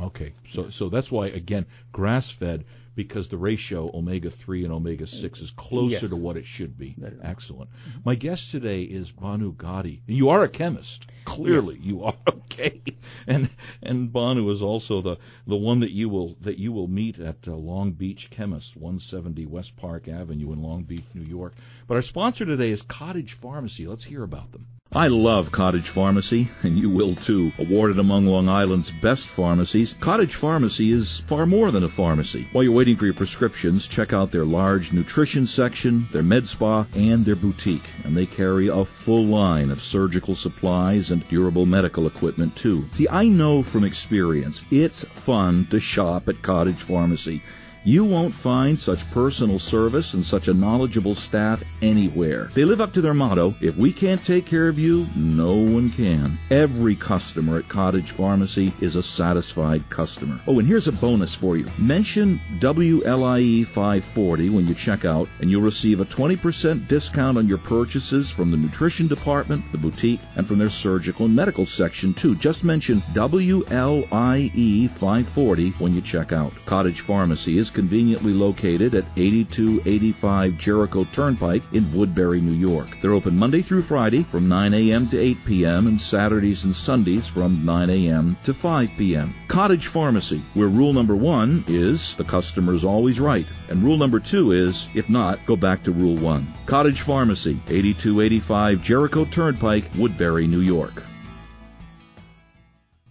okay, 0.00 0.32
so 0.48 0.68
so 0.68 0.88
that's 0.88 1.10
why 1.10 1.28
again 1.28 1.66
grass 1.92 2.30
fed 2.30 2.64
because 2.96 3.28
the 3.28 3.36
ratio 3.36 3.88
omega 3.94 4.30
three 4.30 4.64
and 4.64 4.72
omega 4.72 5.06
six 5.06 5.40
is 5.40 5.52
closer 5.52 5.92
Yes. 6.00 6.08
to 6.10 6.16
what 6.16 6.36
it 6.36 6.46
should 6.46 6.76
be. 6.76 6.96
Excellent. 7.22 7.70
My 8.04 8.16
guest 8.16 8.50
today 8.50 8.82
is 8.82 9.12
Bhanu 9.12 9.56
Gadi. 9.56 10.02
You 10.06 10.30
are 10.30 10.42
a 10.42 10.48
chemist. 10.48 11.06
Clearly, 11.24 11.78
you 11.80 12.02
are 12.04 12.14
okay. 12.28 12.80
And 13.26 13.48
and 13.82 14.10
Bhanu 14.12 14.50
is 14.50 14.62
also 14.62 15.00
the 15.02 15.16
the 15.46 15.56
one 15.56 15.80
that 15.80 15.92
you 15.92 16.08
will 16.08 16.36
that 16.40 16.58
you 16.58 16.72
will 16.72 16.88
meet 16.88 17.20
at 17.20 17.46
uh, 17.46 17.52
Long 17.54 17.92
Beach 17.92 18.30
Chemist, 18.30 18.76
170 18.76 19.46
West 19.46 19.76
Park 19.76 20.08
Avenue 20.08 20.52
in 20.52 20.62
Long 20.62 20.82
Beach, 20.84 21.04
New 21.14 21.22
York. 21.28 21.54
But 21.86 21.96
our 21.96 22.02
sponsor 22.02 22.44
today 22.46 22.70
is 22.70 22.82
Cottage 22.82 23.34
Pharmacy. 23.34 23.86
Let's 23.86 24.04
hear 24.04 24.22
about 24.22 24.50
them. 24.52 24.66
I 24.92 25.08
love 25.08 25.50
Cottage 25.50 25.88
Pharmacy, 25.88 26.48
and 26.62 26.78
you 26.78 26.88
will 26.88 27.16
too. 27.16 27.52
Awarded 27.58 27.98
among 27.98 28.26
Long 28.26 28.48
Island's 28.48 28.90
best 28.90 29.26
pharmacies, 29.26 29.94
Cottage 30.00 30.36
Pharmacy 30.36 30.92
is 30.92 31.18
far 31.26 31.44
more 31.44 31.72
than 31.72 31.82
a 31.82 31.88
pharmacy. 31.88 32.48
While 32.52 32.64
you're 32.64 32.72
waiting 32.72 32.96
for 32.96 33.04
your 33.04 33.12
prescriptions, 33.12 33.88
check 33.88 34.12
out 34.12 34.30
their 34.30 34.44
large 34.44 34.92
nutrition 34.92 35.46
section, 35.46 36.08
their 36.12 36.22
med 36.22 36.48
spa, 36.48 36.86
and 36.94 37.24
their 37.24 37.36
boutique. 37.36 37.84
And 38.04 38.16
they 38.16 38.26
carry 38.26 38.68
a 38.68 38.84
full 38.84 39.26
line 39.26 39.70
of 39.70 39.82
surgical 39.82 40.36
supplies 40.36 41.10
and 41.10 41.28
durable 41.28 41.66
medical 41.66 42.06
equipment 42.06 42.54
too. 42.54 42.88
See, 42.94 43.08
I 43.08 43.28
know 43.28 43.64
from 43.64 43.84
experience, 43.84 44.64
it's 44.70 45.04
fun 45.04 45.66
to 45.72 45.80
shop 45.80 46.28
at 46.28 46.42
Cottage 46.42 46.80
Pharmacy. 46.80 47.42
You 47.86 48.04
won't 48.04 48.34
find 48.34 48.80
such 48.80 49.08
personal 49.12 49.60
service 49.60 50.14
and 50.14 50.26
such 50.26 50.48
a 50.48 50.54
knowledgeable 50.54 51.14
staff 51.14 51.62
anywhere. 51.80 52.50
They 52.52 52.64
live 52.64 52.80
up 52.80 52.94
to 52.94 53.00
their 53.00 53.14
motto 53.14 53.54
if 53.60 53.76
we 53.76 53.92
can't 53.92 54.24
take 54.24 54.44
care 54.44 54.66
of 54.66 54.76
you, 54.76 55.06
no 55.14 55.54
one 55.54 55.90
can. 55.90 56.36
Every 56.50 56.96
customer 56.96 57.58
at 57.58 57.68
Cottage 57.68 58.10
Pharmacy 58.10 58.72
is 58.80 58.96
a 58.96 59.04
satisfied 59.04 59.88
customer. 59.88 60.40
Oh, 60.48 60.58
and 60.58 60.66
here's 60.66 60.88
a 60.88 60.92
bonus 60.92 61.36
for 61.36 61.56
you. 61.56 61.70
Mention 61.78 62.40
WLIE 62.58 63.64
540 63.64 64.50
when 64.50 64.66
you 64.66 64.74
check 64.74 65.04
out, 65.04 65.28
and 65.38 65.48
you'll 65.48 65.62
receive 65.62 66.00
a 66.00 66.04
20% 66.04 66.88
discount 66.88 67.38
on 67.38 67.46
your 67.46 67.58
purchases 67.58 68.28
from 68.28 68.50
the 68.50 68.56
nutrition 68.56 69.06
department, 69.06 69.70
the 69.70 69.78
boutique, 69.78 70.20
and 70.34 70.48
from 70.48 70.58
their 70.58 70.70
surgical 70.70 71.26
and 71.26 71.36
medical 71.36 71.66
section 71.66 72.14
too. 72.14 72.34
Just 72.34 72.64
mention 72.64 73.00
WLIE 73.12 74.90
540 74.90 75.70
when 75.78 75.94
you 75.94 76.00
check 76.00 76.32
out. 76.32 76.52
Cottage 76.66 77.02
Pharmacy 77.02 77.58
is 77.58 77.75
conveniently 77.76 78.32
located 78.32 78.94
at 78.94 79.04
8285 79.18 80.56
Jericho 80.56 81.04
Turnpike 81.04 81.62
in 81.74 81.92
Woodbury, 81.92 82.40
New 82.40 82.54
York. 82.54 82.88
They're 83.02 83.12
open 83.12 83.36
Monday 83.36 83.60
through 83.60 83.82
Friday 83.82 84.22
from 84.22 84.48
9 84.48 84.72
a.m. 84.72 85.06
to 85.08 85.20
8 85.20 85.44
p.m. 85.44 85.86
and 85.86 86.00
Saturdays 86.00 86.64
and 86.64 86.74
Sundays 86.74 87.26
from 87.26 87.66
9 87.66 87.90
a.m. 87.90 88.38
to 88.44 88.54
5 88.54 88.90
p.m. 88.96 89.34
Cottage 89.46 89.88
Pharmacy, 89.88 90.42
where 90.54 90.68
rule 90.68 90.94
number 90.94 91.14
one 91.14 91.64
is 91.68 92.14
the 92.14 92.24
customer's 92.24 92.82
always 92.82 93.20
right, 93.20 93.46
and 93.68 93.82
rule 93.82 93.98
number 93.98 94.20
two 94.20 94.52
is 94.52 94.88
if 94.94 95.10
not, 95.10 95.44
go 95.44 95.54
back 95.54 95.82
to 95.82 95.92
rule 95.92 96.16
one. 96.16 96.50
Cottage 96.64 97.02
Pharmacy, 97.02 97.60
8285 97.68 98.82
Jericho 98.82 99.26
Turnpike, 99.26 99.90
Woodbury, 99.98 100.46
New 100.46 100.60
York. 100.62 101.04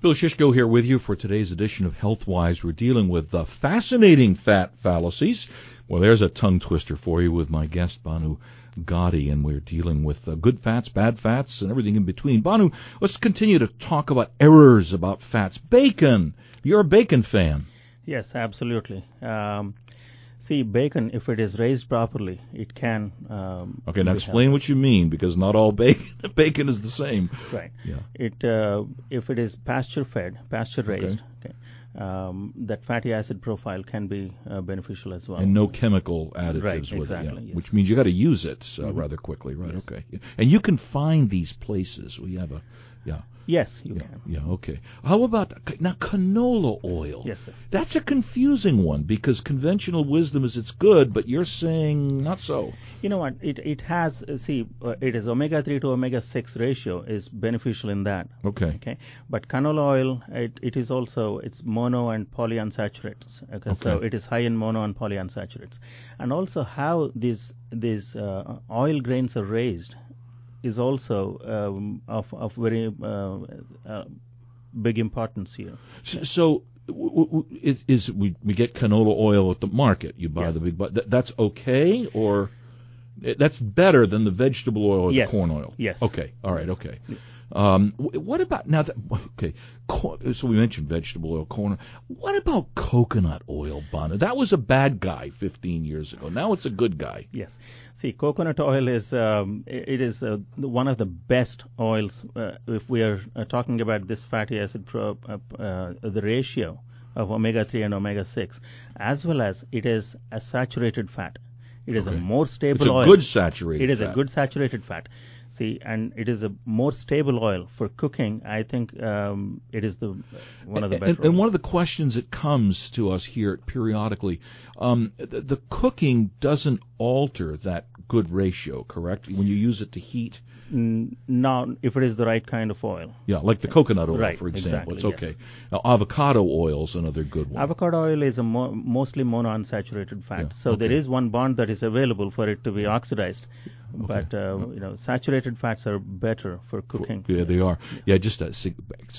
Bill 0.05 0.13
Shishko 0.13 0.53
here 0.53 0.67
with 0.67 0.85
you 0.85 0.99
for 0.99 1.15
today's 1.15 1.51
edition 1.51 1.87
of 1.87 1.97
Healthwise. 1.97 2.63
We're 2.63 2.73
dealing 2.73 3.09
with 3.09 3.31
the 3.31 3.43
fascinating 3.43 4.35
fat 4.35 4.77
fallacies. 4.77 5.49
Well, 5.87 5.99
there's 5.99 6.21
a 6.21 6.29
tongue 6.29 6.59
twister 6.59 6.95
for 6.95 7.23
you 7.23 7.31
with 7.31 7.49
my 7.49 7.65
guest, 7.65 8.03
Bhanu 8.03 8.37
Gadi, 8.85 9.31
and 9.31 9.43
we're 9.43 9.61
dealing 9.61 10.03
with 10.03 10.27
uh, 10.27 10.35
good 10.35 10.59
fats, 10.59 10.89
bad 10.89 11.17
fats, 11.17 11.63
and 11.63 11.71
everything 11.71 11.95
in 11.95 12.03
between. 12.03 12.43
Bhanu, 12.43 12.71
let's 13.01 13.17
continue 13.17 13.57
to 13.57 13.65
talk 13.65 14.11
about 14.11 14.31
errors 14.39 14.93
about 14.93 15.23
fats. 15.23 15.57
Bacon. 15.57 16.35
You're 16.61 16.81
a 16.81 16.83
bacon 16.83 17.23
fan. 17.23 17.65
Yes, 18.05 18.35
absolutely. 18.35 19.03
Um, 19.23 19.73
see, 20.47 20.61
bacon, 20.63 21.11
if 21.19 21.27
it 21.33 21.39
is 21.39 21.57
raised 21.59 21.87
properly, 21.89 22.39
it 22.53 22.73
can. 22.79 23.11
Um, 23.29 23.81
Okay, 23.87 24.03
now 24.03 24.13
explain 24.13 24.51
what 24.55 24.67
you 24.69 24.75
mean, 24.75 25.09
because 25.09 25.37
not 25.43 25.55
all 25.61 25.71
bacon 25.83 26.31
bacon 26.35 26.69
is 26.69 26.81
the 26.81 26.93
same. 26.95 27.29
Right. 27.51 27.71
Yeah. 27.83 28.01
It 28.27 28.43
uh, 28.43 28.83
if 29.09 29.29
it 29.35 29.39
is 29.45 29.55
pasture 29.55 30.05
fed, 30.05 30.37
pasture 30.49 30.83
raised, 30.83 31.19
okay. 31.39 31.53
um, 32.05 32.53
that 32.71 32.83
fatty 32.85 33.13
acid 33.13 33.41
profile 33.41 33.83
can 33.83 34.07
be 34.07 34.21
uh, 34.49 34.61
beneficial 34.61 35.13
as 35.13 35.27
well. 35.29 35.39
and 35.39 35.53
no 35.53 35.67
chemical 35.67 36.31
additives 36.35 36.63
Right, 36.63 36.99
with 36.99 37.11
it, 37.11 37.13
yeah. 37.13 37.23
yes. 37.23 37.33
Mm-hmm. 37.33 37.55
which 37.61 37.73
means 37.73 37.89
you 37.89 37.95
got 37.95 38.03
to 38.03 38.17
use 38.31 38.45
it 38.45 38.77
uh, 38.79 38.91
rather 38.93 39.17
quickly, 39.17 39.55
right? 39.55 39.73
Yes. 39.73 39.83
Okay, 39.87 40.03
and 40.37 40.49
you 40.57 40.59
can 40.59 40.77
find 40.77 41.29
these 41.29 41.53
places. 41.53 42.19
We 42.19 42.35
have 42.35 42.51
a, 42.51 42.61
yeah, 43.05 43.21
yes, 43.45 43.81
you 43.83 43.95
yeah, 43.95 44.01
can. 44.01 44.21
yeah, 44.25 44.45
okay. 44.55 44.79
How 45.03 45.23
about 45.23 45.53
now 45.79 45.93
canola 45.93 46.79
oil? 46.83 47.23
Yes, 47.25 47.41
sir. 47.41 47.53
That's 47.71 47.95
a 47.95 48.01
confusing 48.01 48.83
one 48.83 49.03
because 49.03 49.41
conventional 49.41 50.03
wisdom 50.03 50.43
is 50.45 50.57
it's 50.57 50.71
good, 50.71 51.13
but 51.13 51.27
you're 51.27 51.45
saying 51.45 52.23
not 52.23 52.39
so. 52.39 52.73
You 53.01 53.09
know 53.09 53.17
what? 53.17 53.35
It 53.41 53.59
it 53.59 53.81
has 53.81 54.23
uh, 54.23 54.37
see 54.37 54.67
uh, 54.81 54.95
it 55.01 55.15
is 55.15 55.27
omega 55.27 55.61
3 55.61 55.79
to 55.81 55.91
omega 55.91 56.21
6 56.21 56.57
ratio 56.57 57.01
is 57.01 57.29
beneficial 57.29 57.89
in 57.89 58.03
that. 58.03 58.27
Okay. 58.43 58.71
Okay, 58.75 58.97
but 59.29 59.47
canola 59.47 59.81
oil 59.81 60.23
it, 60.29 60.59
it 60.61 60.77
is 60.77 60.91
also 60.91 61.39
it's 61.39 61.63
mono 61.63 62.09
and 62.09 62.29
polyunsaturates. 62.31 63.43
Okay, 63.53 63.73
so 63.73 63.99
it 63.99 64.13
is 64.13 64.25
high 64.25 64.39
in 64.39 64.57
mono 64.57 64.83
and 64.83 64.95
polyunsaturates, 64.95 65.79
and 66.19 66.33
also 66.33 66.63
how 66.63 67.11
these 67.15 67.53
these 67.71 68.15
uh, 68.15 68.59
oil 68.71 68.99
grains 68.99 69.37
are 69.37 69.45
raised 69.45 69.95
is 70.65 70.79
also 70.79 71.17
um, 71.55 72.01
of 72.07 72.33
of 72.33 72.53
very 72.53 72.93
uh, 73.03 73.37
uh, 73.87 74.03
big 74.87 74.99
importance 74.99 75.53
here. 75.55 75.77
So, 76.03 76.23
so 76.23 76.63
w- 76.87 77.25
w- 77.25 77.45
is, 77.61 77.83
is 77.87 78.11
we 78.11 78.35
we 78.43 78.53
get 78.53 78.73
canola 78.73 79.15
oil 79.17 79.51
at 79.51 79.59
the 79.59 79.67
market? 79.67 80.15
You 80.17 80.29
buy 80.29 80.45
Yes. 80.45 80.53
the 80.55 80.59
big, 80.59 80.77
but 80.77 80.93
th- 80.95 81.07
that's 81.07 81.33
okay 81.37 82.07
or. 82.13 82.49
That's 83.17 83.57
better 83.57 84.05
than 84.07 84.25
the 84.25 84.31
vegetable 84.31 84.85
oil 84.85 84.99
or 85.05 85.11
Yes. 85.13 85.31
the 85.31 85.37
corn 85.37 85.49
oil. 85.49 85.73
Yes. 85.77 86.01
Okay. 86.01 86.33
All 86.43 86.51
right. 86.53 86.69
Okay. 86.69 86.97
Um, 87.51 87.93
what 87.97 88.41
about 88.41 88.67
now? 88.67 88.81
That, 88.81 88.95
okay, 89.39 89.53
so 90.33 90.47
we 90.47 90.55
mentioned 90.57 90.89
vegetable 90.89 91.33
oil, 91.33 91.45
corn. 91.45 91.77
What 92.07 92.35
about 92.35 92.73
coconut 92.75 93.43
oil, 93.47 93.83
Bhanu? 93.93 94.19
That 94.19 94.35
was 94.35 94.51
a 94.51 94.57
bad 94.57 94.99
guy 94.99 95.29
15 95.29 95.85
years 95.85 96.13
ago. 96.13 96.29
Now 96.29 96.53
it's 96.53 96.65
a 96.65 96.69
good 96.71 96.97
guy. 96.97 97.27
Yes. 97.31 97.57
See, 97.93 98.11
coconut 98.13 98.59
oil 98.59 98.87
is 98.87 99.13
um, 99.13 99.63
it 99.67 100.01
is 100.01 100.23
uh, 100.23 100.37
one 100.57 100.87
of 100.87 100.97
the 100.97 101.05
best 101.05 101.63
oils 101.79 102.25
uh, 102.35 102.53
if 102.67 102.89
we 102.89 103.03
are 103.03 103.21
uh, 103.35 103.45
talking 103.45 103.79
about 103.81 104.07
this 104.07 104.23
fatty 104.23 104.59
acid 104.59 104.85
pro, 104.87 105.17
uh, 105.29 105.37
uh, 105.61 105.93
the 106.01 106.21
ratio 106.21 106.79
of 107.15 107.31
omega 107.31 107.63
3 107.63 107.83
and 107.83 107.93
omega 107.93 108.25
6 108.25 108.59
as 108.97 109.25
well 109.25 109.41
as 109.41 109.65
it 109.71 109.85
is 109.85 110.15
a 110.31 110.41
saturated 110.41 111.09
fat. 111.11 111.37
It 111.85 111.95
is 111.95 112.07
Okay. 112.07 112.17
a 112.17 112.19
more 112.19 112.47
stable 112.47 112.77
It's 112.77 112.87
a 112.87 112.91
oil. 112.91 113.05
good 113.05 113.23
saturated. 113.23 113.83
It 113.83 113.89
is 113.91 113.99
fat. 113.99 114.09
a 114.11 114.13
good 114.13 114.29
saturated 114.31 114.83
fat. 114.83 115.07
See, 115.57 115.79
and 115.81 116.11
it 116.17 116.27
is 116.27 116.43
a 116.43 116.51
more 116.65 116.91
stable 116.91 117.41
oil 117.41 117.67
for 117.77 117.87
cooking. 117.87 118.41
I 118.45 118.63
think 118.63 119.01
um, 119.01 119.61
it 119.71 119.85
is 119.85 119.95
the 119.95 120.17
one 120.65 120.83
of 120.83 120.89
the 120.89 120.99
better. 120.99 121.11
And, 121.11 121.25
and 121.25 121.37
one 121.37 121.47
of 121.47 121.53
the 121.53 121.59
questions 121.59 122.15
that 122.15 122.29
comes 122.29 122.89
to 122.91 123.11
us 123.11 123.23
here 123.23 123.55
periodically, 123.65 124.41
um, 124.77 125.13
the, 125.17 125.39
the 125.39 125.57
cooking 125.69 126.31
doesn't 126.41 126.81
alter 126.97 127.55
that 127.57 127.85
good 128.09 128.31
ratio, 128.31 128.83
correct? 128.83 129.29
When 129.29 129.47
you 129.47 129.55
use 129.55 129.81
it 129.81 129.93
to 129.93 130.01
heat, 130.01 130.41
now, 130.71 131.67
if 131.81 131.95
it 131.95 132.03
is 132.03 132.15
the 132.15 132.25
right 132.25 132.45
kind 132.45 132.71
of 132.71 132.83
oil. 132.83 133.13
yeah, 133.27 133.37
like 133.37 133.59
the 133.59 133.67
coconut 133.67 134.09
oil, 134.09 134.17
Right, 134.17 134.37
for 134.37 134.47
example, 134.47 134.93
exactly, 134.93 134.95
it's 134.95 135.23
okay. 135.23 135.35
Now, 135.71 135.81
avocado 135.85 136.43
oil 136.43 136.85
is 136.85 136.95
another 136.95 137.23
good 137.23 137.51
one. 137.51 137.61
Avocado 137.61 138.03
oil 138.03 138.23
is 138.23 138.39
a 138.39 138.43
mo- 138.43 138.71
mostly 138.71 139.23
monounsaturated 139.23 140.23
fat, 140.23 140.39
Yeah, 140.39 140.49
so 140.49 140.75
there 140.75 140.87
okay. 140.87 140.97
is 140.97 141.07
one 141.07 141.29
bond 141.29 141.57
that 141.57 141.69
is 141.69 141.83
available 141.83 142.31
for 142.31 142.49
it 142.49 142.63
to 142.63 142.71
be 142.71 142.85
oxidized. 142.85 143.45
But 143.97 144.33
uh, 144.33 144.57
you 144.73 144.79
know, 144.79 144.95
saturated 144.95 145.57
fats 145.57 145.87
are 145.87 145.99
better 145.99 146.59
for 146.69 146.81
cooking. 146.81 147.25
Yeah, 147.27 147.43
they 147.43 147.59
are. 147.59 147.79
Yeah, 148.05 148.17
just 148.17 148.41
a, 148.41 148.73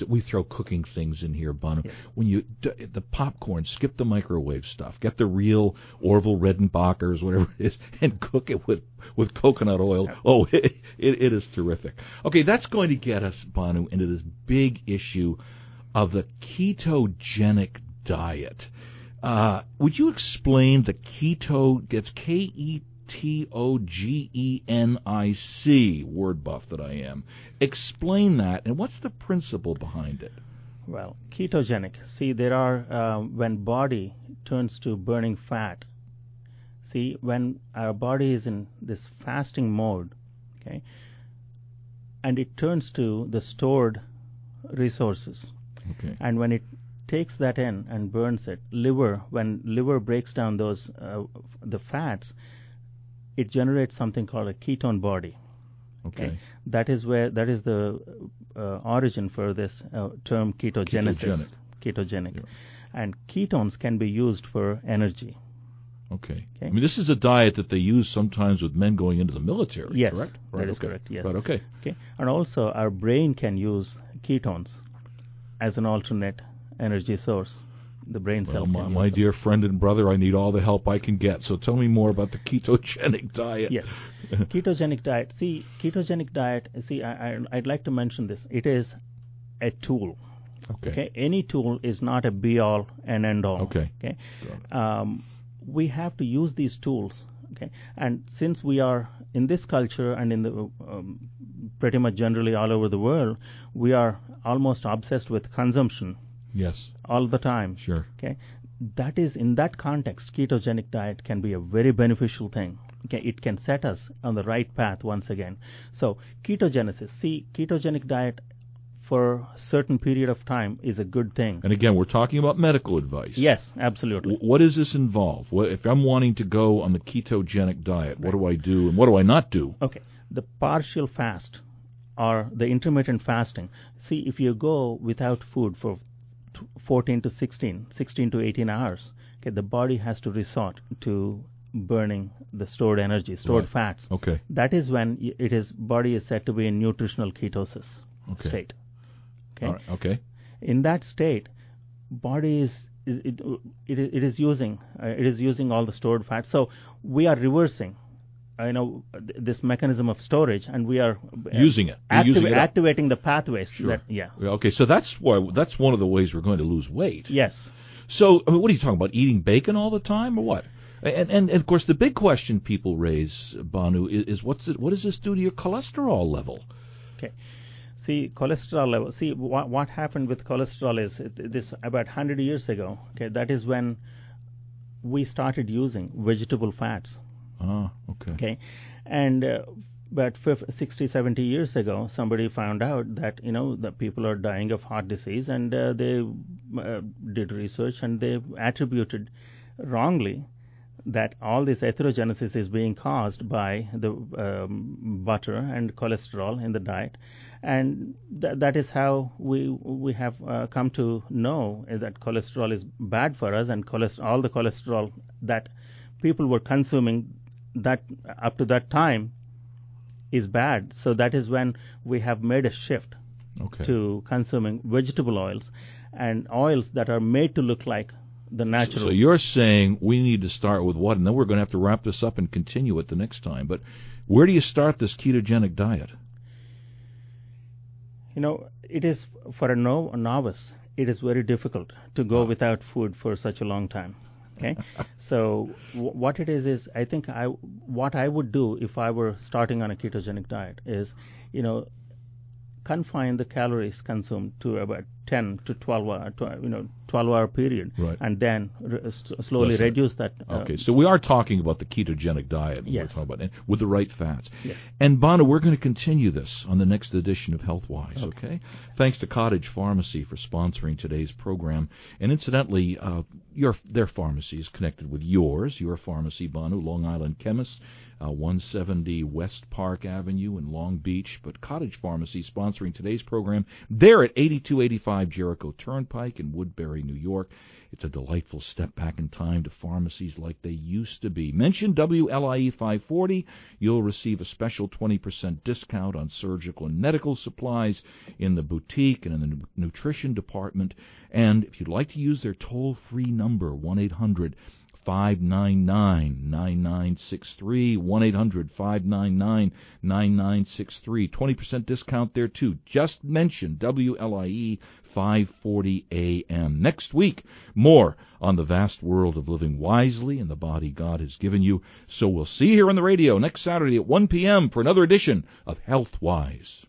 we 0.07 0.21
throw 0.21 0.43
cooking 0.43 0.83
things 0.83 1.23
in 1.23 1.33
here, 1.33 1.53
Bhanu. 1.53 1.85
Yeah. 1.85 1.91
When 2.13 2.27
you 2.27 2.45
the 2.61 3.01
popcorn, 3.01 3.65
skip 3.65 3.97
the 3.97 4.05
microwave 4.05 4.65
stuff. 4.65 4.99
Get 4.99 5.17
the 5.17 5.25
real 5.25 5.75
Orville 5.99 6.37
Redenbachers, 6.37 7.21
whatever 7.21 7.47
it 7.57 7.65
is, 7.65 7.77
and 8.01 8.19
cook 8.19 8.49
it 8.49 8.67
with 8.67 8.83
with 9.15 9.33
coconut 9.33 9.81
oil. 9.81 10.09
Oh, 10.23 10.47
it, 10.51 10.77
it, 10.97 11.21
it 11.21 11.33
is 11.33 11.47
terrific. 11.47 11.95
Okay, 12.23 12.43
that's 12.43 12.67
going 12.67 12.89
to 12.89 12.95
get 12.95 13.23
us, 13.23 13.43
Bhanu, 13.43 13.91
into 13.91 14.05
this 14.05 14.21
big 14.21 14.81
issue 14.87 15.37
of 15.95 16.11
the 16.11 16.23
ketogenic 16.41 17.77
diet. 18.03 18.69
Uh, 19.23 19.61
would 19.79 19.97
you 19.97 20.09
explain 20.09 20.83
the 20.83 20.93
keto? 20.93 21.91
It's 21.91 22.11
K 22.11 22.33
E 22.33 22.81
T 23.07 23.47
O 23.51 23.77
G 23.79 24.29
E 24.33 24.61
N 24.67 24.99
I 25.05 25.31
C 25.33 26.03
word 26.03 26.43
buff 26.43 26.67
that 26.69 26.81
I 26.81 26.93
am. 26.93 27.23
Explain 27.59 28.37
that 28.37 28.63
and 28.65 28.77
what's 28.77 28.99
the 28.99 29.09
principle 29.09 29.73
behind 29.75 30.23
it? 30.23 30.33
Well, 30.87 31.15
ketogenic. 31.31 32.05
See, 32.05 32.31
there 32.33 32.53
are 32.53 32.85
um, 32.93 33.35
when 33.37 33.63
body 33.63 34.13
turns 34.45 34.79
to 34.79 34.95
burning 34.95 35.35
fat. 35.35 35.83
See, 36.83 37.17
when 37.19 37.59
our 37.75 37.93
body 37.93 38.31
is 38.33 38.47
in 38.47 38.67
this 38.81 39.07
fasting 39.19 39.71
mode, 39.71 40.11
okay, 40.61 40.81
and 42.23 42.39
it 42.39 42.55
turns 42.55 42.91
to 42.91 43.27
the 43.29 43.41
stored 43.41 43.99
resources, 44.63 45.51
Okay. 45.91 46.15
and 46.19 46.39
when 46.39 46.51
it 46.53 46.63
takes 47.07 47.37
that 47.37 47.57
in 47.57 47.85
and 47.89 48.11
burns 48.11 48.47
it, 48.47 48.59
liver 48.71 49.21
when 49.29 49.61
liver 49.65 49.99
breaks 49.99 50.33
down 50.33 50.55
those 50.57 50.89
uh, 50.91 51.23
the 51.61 51.79
fats, 51.79 52.33
it 53.37 53.49
generates 53.49 53.95
something 53.95 54.25
called 54.25 54.47
a 54.47 54.53
ketone 54.53 54.99
body. 54.99 55.37
Okay. 56.07 56.37
That 56.67 56.89
is 56.89 57.05
where 57.05 57.29
that 57.29 57.49
is 57.49 57.61
the 57.63 57.99
uh, 58.55 58.77
origin 58.83 59.29
for 59.29 59.53
this 59.53 59.83
uh, 59.93 60.09
term 60.25 60.53
ketogenesis. 60.53 61.47
Ketogenic. 61.81 61.95
Ketogenic. 61.95 62.35
Yeah. 62.35 62.41
And 62.93 63.15
ketones 63.27 63.77
can 63.77 63.97
be 63.97 64.09
used 64.09 64.45
for 64.45 64.81
energy. 64.87 65.37
Okay. 66.11 66.45
Okay. 66.55 66.67
I 66.67 66.69
mean, 66.69 66.81
this 66.81 66.97
is 66.97 67.09
a 67.09 67.15
diet 67.15 67.55
that 67.55 67.69
they 67.69 67.77
use 67.77 68.07
sometimes 68.07 68.61
with 68.61 68.73
men 68.73 68.95
going 68.95 69.19
into 69.19 69.33
the 69.33 69.41
military. 69.41 69.89
Yes, 69.93 70.13
correct? 70.13 70.37
Right. 70.51 70.69
is 70.69 70.77
okay. 70.77 70.87
correct, 70.87 71.07
yes. 71.11 71.25
Right. 71.25 71.35
Okay. 71.35 71.61
Okay. 71.81 71.95
And 72.17 72.29
also 72.29 72.71
our 72.71 72.89
brain 72.89 73.33
can 73.33 73.57
use 73.57 73.99
ketones 74.23 74.71
as 75.59 75.77
an 75.77 75.85
alternate 75.85 76.41
energy 76.79 77.17
source. 77.17 77.59
The 78.09 78.19
brain 78.19 78.45
Well, 78.45 78.53
cells 78.53 78.71
my, 78.71 78.87
my 78.87 79.09
dear 79.09 79.33
friend 79.33 79.63
and 79.63 79.79
brother, 79.79 80.09
I 80.09 80.15
need 80.15 80.33
all 80.33 80.51
the 80.51 80.61
help 80.61 80.87
I 80.87 80.99
can 80.99 81.17
get. 81.17 81.43
So 81.43 81.57
tell 81.57 81.75
me 81.75 81.87
more 81.87 82.09
about 82.09 82.31
the 82.31 82.37
ketogenic 82.37 83.33
diet. 83.43 83.71
Yes. 83.71 83.87
ketogenic 84.31 85.03
diet. 85.03 85.33
See, 85.33 85.65
ketogenic 85.79 86.31
diet. 86.31 86.69
See, 86.79 87.03
I, 87.03 87.31
I, 87.33 87.39
I'd 87.51 87.67
like 87.67 87.83
to 87.83 87.91
mention 87.91 88.27
this. 88.27 88.47
It 88.49 88.65
is 88.65 88.95
a 89.61 89.71
tool. 89.71 90.17
Okay. 90.71 90.91
Okay. 90.91 91.11
Any 91.15 91.43
tool 91.43 91.79
is 91.83 92.01
not 92.01 92.25
a 92.25 92.31
be 92.31 92.59
all 92.59 92.87
and 93.05 93.25
end 93.25 93.45
all. 93.45 93.63
Okay. 93.63 93.91
Okay. 94.03 94.17
Um, 94.71 95.23
we 95.65 95.87
have 95.87 96.15
to 96.17 96.25
use 96.25 96.53
these 96.53 96.77
tools. 96.77 97.25
Okay. 97.53 97.71
And 97.97 98.23
since 98.27 98.63
we 98.63 98.79
are 98.79 99.09
in 99.33 99.47
this 99.47 99.65
culture 99.65 100.13
and 100.13 100.31
in 100.31 100.41
the 100.43 100.51
um, 100.87 101.19
pretty 101.79 101.97
much 101.97 102.15
generally 102.15 102.55
all 102.55 102.71
over 102.71 102.87
the 102.89 102.99
world, 102.99 103.37
we 103.73 103.93
are 103.93 104.19
almost 104.45 104.85
obsessed 104.85 105.29
with 105.29 105.51
consumption 105.51 106.15
Yes. 106.57 106.89
all 107.05 107.27
the 107.27 107.37
time. 107.37 107.75
Sure. 107.75 108.05
Okay, 108.17 108.37
that 108.95 109.17
is 109.19 109.35
in 109.35 109.55
that 109.55 109.77
context, 109.77 110.33
ketogenic 110.33 110.89
diet 110.91 111.23
can 111.23 111.41
be 111.41 111.53
a 111.53 111.59
very 111.59 111.91
beneficial 111.91 112.49
thing. 112.49 112.77
Okay, 113.05 113.19
it 113.31 113.41
can 113.41 113.57
set 113.57 113.85
us 113.85 114.09
on 114.23 114.35
the 114.35 114.43
right 114.43 114.73
path 114.75 115.03
once 115.03 115.29
again. 115.29 115.57
So 115.91 116.17
ketogenesis, 116.43 117.09
see, 117.09 117.45
ketogenic 117.53 118.07
diet 118.07 118.39
for 119.01 119.35
a 119.55 119.57
certain 119.57 119.97
period 119.99 120.27
of 120.29 120.43
time 120.45 120.79
is 120.83 120.99
a 120.99 121.05
good 121.05 121.33
thing. 121.33 121.61
And 121.63 121.71
again, 121.71 121.95
we're 121.95 122.03
talking 122.13 122.39
about 122.39 122.57
medical 122.59 122.97
advice. 122.97 123.37
Yes, 123.37 123.71
absolutely. 123.79 124.33
W- 124.33 124.49
What 124.49 124.57
does 124.57 124.75
this 124.75 124.95
involve? 124.95 125.49
What, 125.51 125.69
if 125.71 125.85
I'm 125.85 126.03
wanting 126.03 126.35
to 126.35 126.43
go 126.43 126.81
on 126.81 126.91
the 126.91 126.99
ketogenic 126.99 127.83
diet, 127.83 128.19
what 128.19 128.31
do 128.31 128.45
I 128.45 128.55
do 128.55 128.89
and 128.89 128.97
what 128.97 129.05
do 129.05 129.15
I 129.15 129.21
not 129.23 129.49
do? 129.49 129.75
Okay, 129.81 130.01
the 130.31 130.41
partial 130.59 131.07
fast 131.07 131.61
or 132.17 132.49
the 132.51 132.65
intermittent 132.67 133.21
fasting. 133.21 133.69
See, 133.99 134.19
if 134.27 134.39
you 134.41 134.53
go 134.55 134.97
without 135.01 135.41
food 135.43 135.77
for 135.77 135.99
14 136.79 137.21
to 137.21 137.29
16, 137.29 137.87
16 137.89 138.31
to 138.31 138.39
18 138.41 138.69
hours, 138.69 139.11
okay, 139.41 139.49
the 139.49 139.61
body 139.61 139.97
has 139.97 140.21
to 140.21 140.31
resort 140.31 140.79
to 141.01 141.43
burning 141.73 142.31
the 142.53 142.65
stored 142.65 142.99
energy, 142.99 143.35
stored 143.35 143.63
Right. 143.63 143.69
fats. 143.69 144.07
Okay. 144.11 144.39
That 144.49 144.73
is 144.73 144.89
when 144.89 145.17
it 145.47 145.53
is 145.53 145.71
body 145.71 146.15
is 146.15 146.25
said 146.25 146.45
to 146.47 146.53
be 146.53 146.67
in 146.67 146.79
nutritional 146.79 147.31
ketosis 147.31 147.99
Okay. 148.31 148.49
state. 148.49 148.73
Okay. 149.57 149.67
Right. 149.73 149.89
Okay. 149.97 150.19
In 150.61 150.81
that 150.83 151.03
state, 151.03 151.49
body 152.09 152.59
is, 152.61 152.89
it, 153.05 153.39
it, 153.87 153.99
is- 153.99 154.09
it 154.13 154.23
is 154.23 154.39
using 154.39 154.79
uh, 155.01 155.07
it 155.07 155.25
is 155.25 155.39
using 155.41 155.71
all 155.71 155.85
the 155.85 155.93
stored 155.93 156.25
fats. 156.25 156.49
So 156.49 156.69
we 157.03 157.27
are 157.27 157.35
reversing, 157.35 157.95
you 158.59 158.73
know, 158.73 159.03
this 159.13 159.63
mechanism 159.63 160.09
of 160.09 160.21
storage, 160.21 160.67
and 160.67 160.87
we 160.87 160.99
are 160.99 161.17
uh, 161.17 161.49
Using 161.57 161.89
it. 161.89 161.97
Activ- 162.09 162.25
using 162.25 162.47
it 162.47 162.53
activating 162.53 163.07
the 163.07 163.15
pathways. 163.15 163.71
Sure. 163.71 163.87
That, 163.87 164.01
yeah. 164.07 164.29
Yeah, 164.39 164.49
Okay. 164.49 164.71
So 164.71 164.85
that's 164.85 165.21
why 165.21 165.45
that's 165.53 165.77
one 165.77 165.93
of 165.93 165.99
the 165.99 166.07
ways 166.07 166.33
we're 166.33 166.41
going 166.41 166.57
to 166.57 166.63
lose 166.63 166.89
weight. 166.89 167.29
Yes. 167.29 167.71
So, 168.07 168.41
I 168.47 168.51
mean, 168.51 168.61
what 168.61 168.69
are 168.69 168.73
you 168.73 168.79
talking 168.79 168.95
about? 168.95 169.13
Eating 169.13 169.41
bacon 169.41 169.75
all 169.75 169.89
the 169.89 169.99
time, 169.99 170.37
or 170.39 170.45
what? 170.45 170.65
And, 171.03 171.15
and, 171.15 171.31
and 171.31 171.49
of 171.51 171.65
course, 171.65 171.83
the 171.83 171.93
big 171.93 172.15
question 172.15 172.59
people 172.59 172.97
raise, 172.97 173.55
Bhanu, 173.59 174.09
is, 174.09 174.23
is 174.23 174.43
what's 174.43 174.67
it, 174.67 174.79
what 174.79 174.89
does 174.91 175.03
this 175.03 175.19
do 175.19 175.35
to 175.35 175.41
your 175.41 175.51
cholesterol 175.51 176.25
level? 176.25 176.63
Okay. 177.17 177.33
See, 177.97 178.31
cholesterol 178.33 178.89
level. 178.89 179.11
See, 179.11 179.33
what, 179.33 179.69
what 179.69 179.89
happened 179.89 180.29
with 180.29 180.45
cholesterol 180.45 180.99
is 180.99 181.21
this 181.35 181.73
about 181.83 182.05
100 182.05 182.39
years 182.39 182.69
ago. 182.69 182.99
Okay, 183.15 183.27
that 183.29 183.51
is 183.51 183.65
when 183.65 183.97
we 185.03 185.25
started 185.25 185.69
using 185.69 186.11
vegetable 186.15 186.71
fats. 186.71 187.19
Ah, 187.61 187.91
okay. 188.09 188.31
Okay, 188.33 188.57
and 189.05 189.43
uh, 189.43 189.63
about 190.11 190.37
50, 190.37 190.71
60, 190.71 191.07
70 191.07 191.41
years 191.43 191.75
ago, 191.75 192.07
somebody 192.07 192.47
found 192.47 192.81
out 192.81 193.15
that 193.15 193.39
you 193.43 193.51
know 193.51 193.75
the 193.75 193.91
people 193.91 194.25
are 194.25 194.35
dying 194.35 194.71
of 194.71 194.83
heart 194.83 195.07
disease, 195.07 195.49
and 195.49 195.73
uh, 195.73 195.93
they 195.93 196.25
uh, 196.79 197.01
did 197.33 197.51
research 197.51 198.03
and 198.03 198.19
they 198.19 198.39
attributed 198.57 199.29
wrongly 199.77 200.45
that 201.05 201.35
all 201.41 201.63
this 201.63 201.81
atherogenesis 201.81 202.55
is 202.55 202.67
being 202.67 202.93
caused 202.93 203.47
by 203.47 203.87
the 203.93 204.11
um, 204.37 205.21
butter 205.23 205.55
and 205.55 205.95
cholesterol 205.95 206.63
in 206.63 206.71
the 206.73 206.79
diet, 206.79 207.17
and 207.63 208.13
th- 208.41 208.57
that 208.57 208.75
is 208.75 208.89
how 208.89 209.31
we 209.37 209.69
we 209.69 210.13
have 210.13 210.35
uh, 210.47 210.67
come 210.67 210.89
to 210.89 211.23
know 211.29 211.85
that 211.89 212.19
cholesterol 212.19 212.73
is 212.73 212.83
bad 212.83 213.35
for 213.37 213.53
us, 213.55 213.69
and 213.69 213.87
all 214.19 214.41
the 214.41 214.49
cholesterol 214.49 215.11
that 215.41 215.69
people 216.21 216.47
were 216.47 216.59
consuming 216.59 217.33
that 217.83 218.01
up 218.41 218.57
to 218.57 218.65
that 218.65 218.89
time 218.89 219.31
is 220.31 220.47
bad. 220.47 220.93
So 220.93 221.13
that 221.13 221.33
is 221.33 221.49
when 221.49 221.75
we 222.03 222.19
have 222.21 222.43
made 222.43 222.65
a 222.65 222.71
shift 222.71 223.15
Okay. 223.59 223.85
to 223.85 224.23
consuming 224.27 224.81
vegetable 224.83 225.37
oils 225.37 225.71
and 226.13 226.47
oils 226.53 226.89
that 226.91 227.09
are 227.09 227.19
made 227.19 227.55
to 227.55 227.61
look 227.61 227.87
like 227.87 228.13
the 228.51 228.65
natural. 228.65 229.05
So 229.05 229.09
you're 229.09 229.39
saying 229.39 229.97
we 229.99 230.21
need 230.21 230.43
to 230.43 230.49
start 230.49 230.83
with 230.83 230.95
what, 230.95 231.17
and 231.17 231.25
then 231.25 231.33
we're 231.33 231.45
going 231.45 231.57
to 231.57 231.61
have 231.61 231.71
to 231.71 231.77
wrap 231.79 232.03
this 232.03 232.23
up 232.23 232.37
and 232.37 232.51
continue 232.51 232.97
it 232.99 233.07
the 233.07 233.15
next 233.15 233.41
time. 233.41 233.65
But 233.67 233.81
where 234.27 234.45
do 234.45 234.51
you 234.51 234.61
start 234.61 234.99
this 234.99 235.15
ketogenic 235.15 235.75
diet? 235.75 236.11
You 238.35 238.41
know, 238.41 238.67
it 238.83 239.03
is 239.03 239.27
for 239.53 239.71
a, 239.71 239.75
no, 239.75 240.11
a 240.11 240.17
novice. 240.17 240.71
It 240.95 241.09
is 241.09 241.19
very 241.19 241.43
difficult 241.43 241.91
to 242.15 242.23
go 242.23 242.43
without 242.45 242.83
food 242.83 243.15
for 243.15 243.35
such 243.35 243.61
a 243.61 243.65
long 243.65 243.87
time. 243.87 244.15
Okay, 244.57 244.77
so 245.17 245.77
w- 245.93 246.11
what 246.13 246.39
it 246.39 246.49
is 246.49 246.65
is 246.65 246.89
I 246.95 247.05
think 247.05 247.29
I 247.29 247.45
what 247.45 248.15
I 248.15 248.27
would 248.27 248.51
do 248.51 248.75
if 248.77 248.97
I 248.97 249.11
were 249.11 249.35
starting 249.37 249.81
on 249.83 249.91
a 249.91 249.95
ketogenic 249.95 250.47
diet 250.47 250.81
is, 250.85 251.13
you 251.51 251.61
know, 251.61 251.87
confine 252.83 253.37
the 253.37 253.45
calories 253.45 254.01
consumed 254.01 254.53
to 254.61 254.77
about 254.79 255.05
10 255.27 255.59
to 255.65 255.73
12 255.73 256.09
hour, 256.09 256.59
you 256.61 256.69
know, 256.69 256.87
12 257.07 257.27
hour 257.29 257.47
period, 257.47 257.91
right. 257.97 258.17
and 258.19 258.39
then 258.39 258.69
re- 258.79 259.11
slowly 259.11 259.69
Listen. 259.69 259.85
reduce 259.85 260.13
that. 260.15 260.33
Uh, 260.49 260.55
okay, 260.59 260.77
so 260.77 260.93
we 260.93 261.05
are 261.05 261.19
talking 261.19 261.59
about 261.59 261.79
the 261.79 261.85
ketogenic 261.85 262.47
diet. 262.47 262.87
Yes. 262.87 263.15
We're 263.15 263.25
talking 263.25 263.45
about 263.45 263.49
with 263.67 263.79
the 263.79 263.87
right 263.87 264.09
fats. 264.09 264.49
Yes. 264.63 264.77
And 264.99 265.19
Bhanu, 265.19 265.45
we're 265.45 265.59
going 265.59 265.75
to 265.75 265.81
continue 265.81 266.31
this 266.31 266.65
on 266.65 266.77
the 266.77 266.85
next 266.85 267.13
edition 267.13 267.53
of 267.53 267.61
Healthwise. 267.61 268.23
Okay. 268.23 268.47
okay? 268.47 268.59
Thanks 268.95 269.19
to 269.19 269.27
Cottage 269.27 269.67
Pharmacy 269.67 270.23
for 270.23 270.35
sponsoring 270.35 270.97
today's 270.97 271.31
program. 271.31 271.89
And 272.19 272.31
incidentally, 272.31 272.97
uh, 272.97 273.23
your 273.53 273.75
their 273.85 274.07
pharmacy 274.07 274.59
is 274.59 274.69
connected 274.69 275.09
with 275.09 275.23
yours. 275.23 275.79
Your 275.79 275.97
pharmacy, 275.97 276.47
Bhanu, 276.47 276.83
Long 276.83 277.05
Island 277.05 277.37
Chemist 277.39 277.81
uh, 278.21 278.31
170 278.31 279.23
West 279.23 279.69
Park 279.69 280.05
Avenue 280.05 280.57
in 280.57 280.71
Long 280.71 280.97
Beach. 280.97 281.39
But 281.43 281.61
Cottage 281.61 281.97
Pharmacy 281.97 282.43
sponsoring 282.43 282.93
today's 282.93 283.23
program. 283.23 283.65
They're 283.89 284.23
at 284.23 284.33
8285 284.35 285.16
Jericho 285.25 285.73
Turnpike 285.77 286.39
in 286.39 286.51
Woodbury, 286.51 287.01
New 287.01 287.13
York. 287.13 287.51
It's 287.91 288.03
a 288.03 288.09
delightful 288.09 288.59
step 288.59 288.95
back 288.95 289.17
in 289.17 289.29
time 289.29 289.63
to 289.63 289.69
pharmacies 289.69 290.37
like 290.37 290.61
they 290.61 290.71
used 290.71 291.21
to 291.21 291.29
be. 291.29 291.51
Mention 291.51 291.93
WLIE 291.93 292.69
540. 292.71 293.45
You'll 293.79 294.03
receive 294.03 294.41
a 294.41 294.45
special 294.45 294.89
20% 294.89 295.63
discount 295.63 296.15
on 296.15 296.29
surgical 296.29 296.85
and 296.85 296.99
medical 296.99 297.35
supplies 297.35 298.03
in 298.37 298.55
the 298.55 298.63
boutique 298.63 299.25
and 299.25 299.41
in 299.41 299.49
the 299.49 299.59
nutrition 299.75 300.33
department. 300.33 300.95
And 301.31 301.63
if 301.63 301.79
you'd 301.79 301.87
like 301.87 302.09
to 302.09 302.19
use 302.19 302.41
their 302.41 302.53
toll 302.53 302.95
free 302.95 303.31
number, 303.31 303.73
1 303.73 303.99
800 303.99 304.55
599 305.07 306.49
9963 306.49 307.95
1 307.95 308.23
800 308.23 308.69
599 308.69 309.71
9963 310.01 311.27
20% 311.29 311.85
discount 311.85 312.33
there 312.33 312.49
too. 312.49 312.77
Just 312.85 313.23
mention 313.23 313.77
WLIE 313.77 314.79
540 315.03 316.05
AM 316.11 316.81
next 316.81 317.13
week 317.13 317.45
more 317.73 318.17
on 318.41 318.57
the 318.57 318.65
vast 318.65 319.01
world 319.01 319.37
of 319.37 319.47
living 319.47 319.79
wisely 319.79 320.39
in 320.39 320.49
the 320.49 320.57
body 320.57 320.89
God 320.89 321.21
has 321.21 321.37
given 321.37 321.63
you. 321.63 321.83
So 322.07 322.27
we'll 322.27 322.45
see 322.45 322.67
you 322.67 322.73
here 322.73 322.89
on 322.89 322.97
the 322.97 323.01
radio 323.01 323.37
next 323.37 323.61
Saturday 323.61 323.95
at 323.95 324.05
1 324.05 324.27
p.m. 324.27 324.67
for 324.67 324.81
another 324.81 325.03
edition 325.03 325.45
of 325.65 325.81
Healthwise 325.85 326.83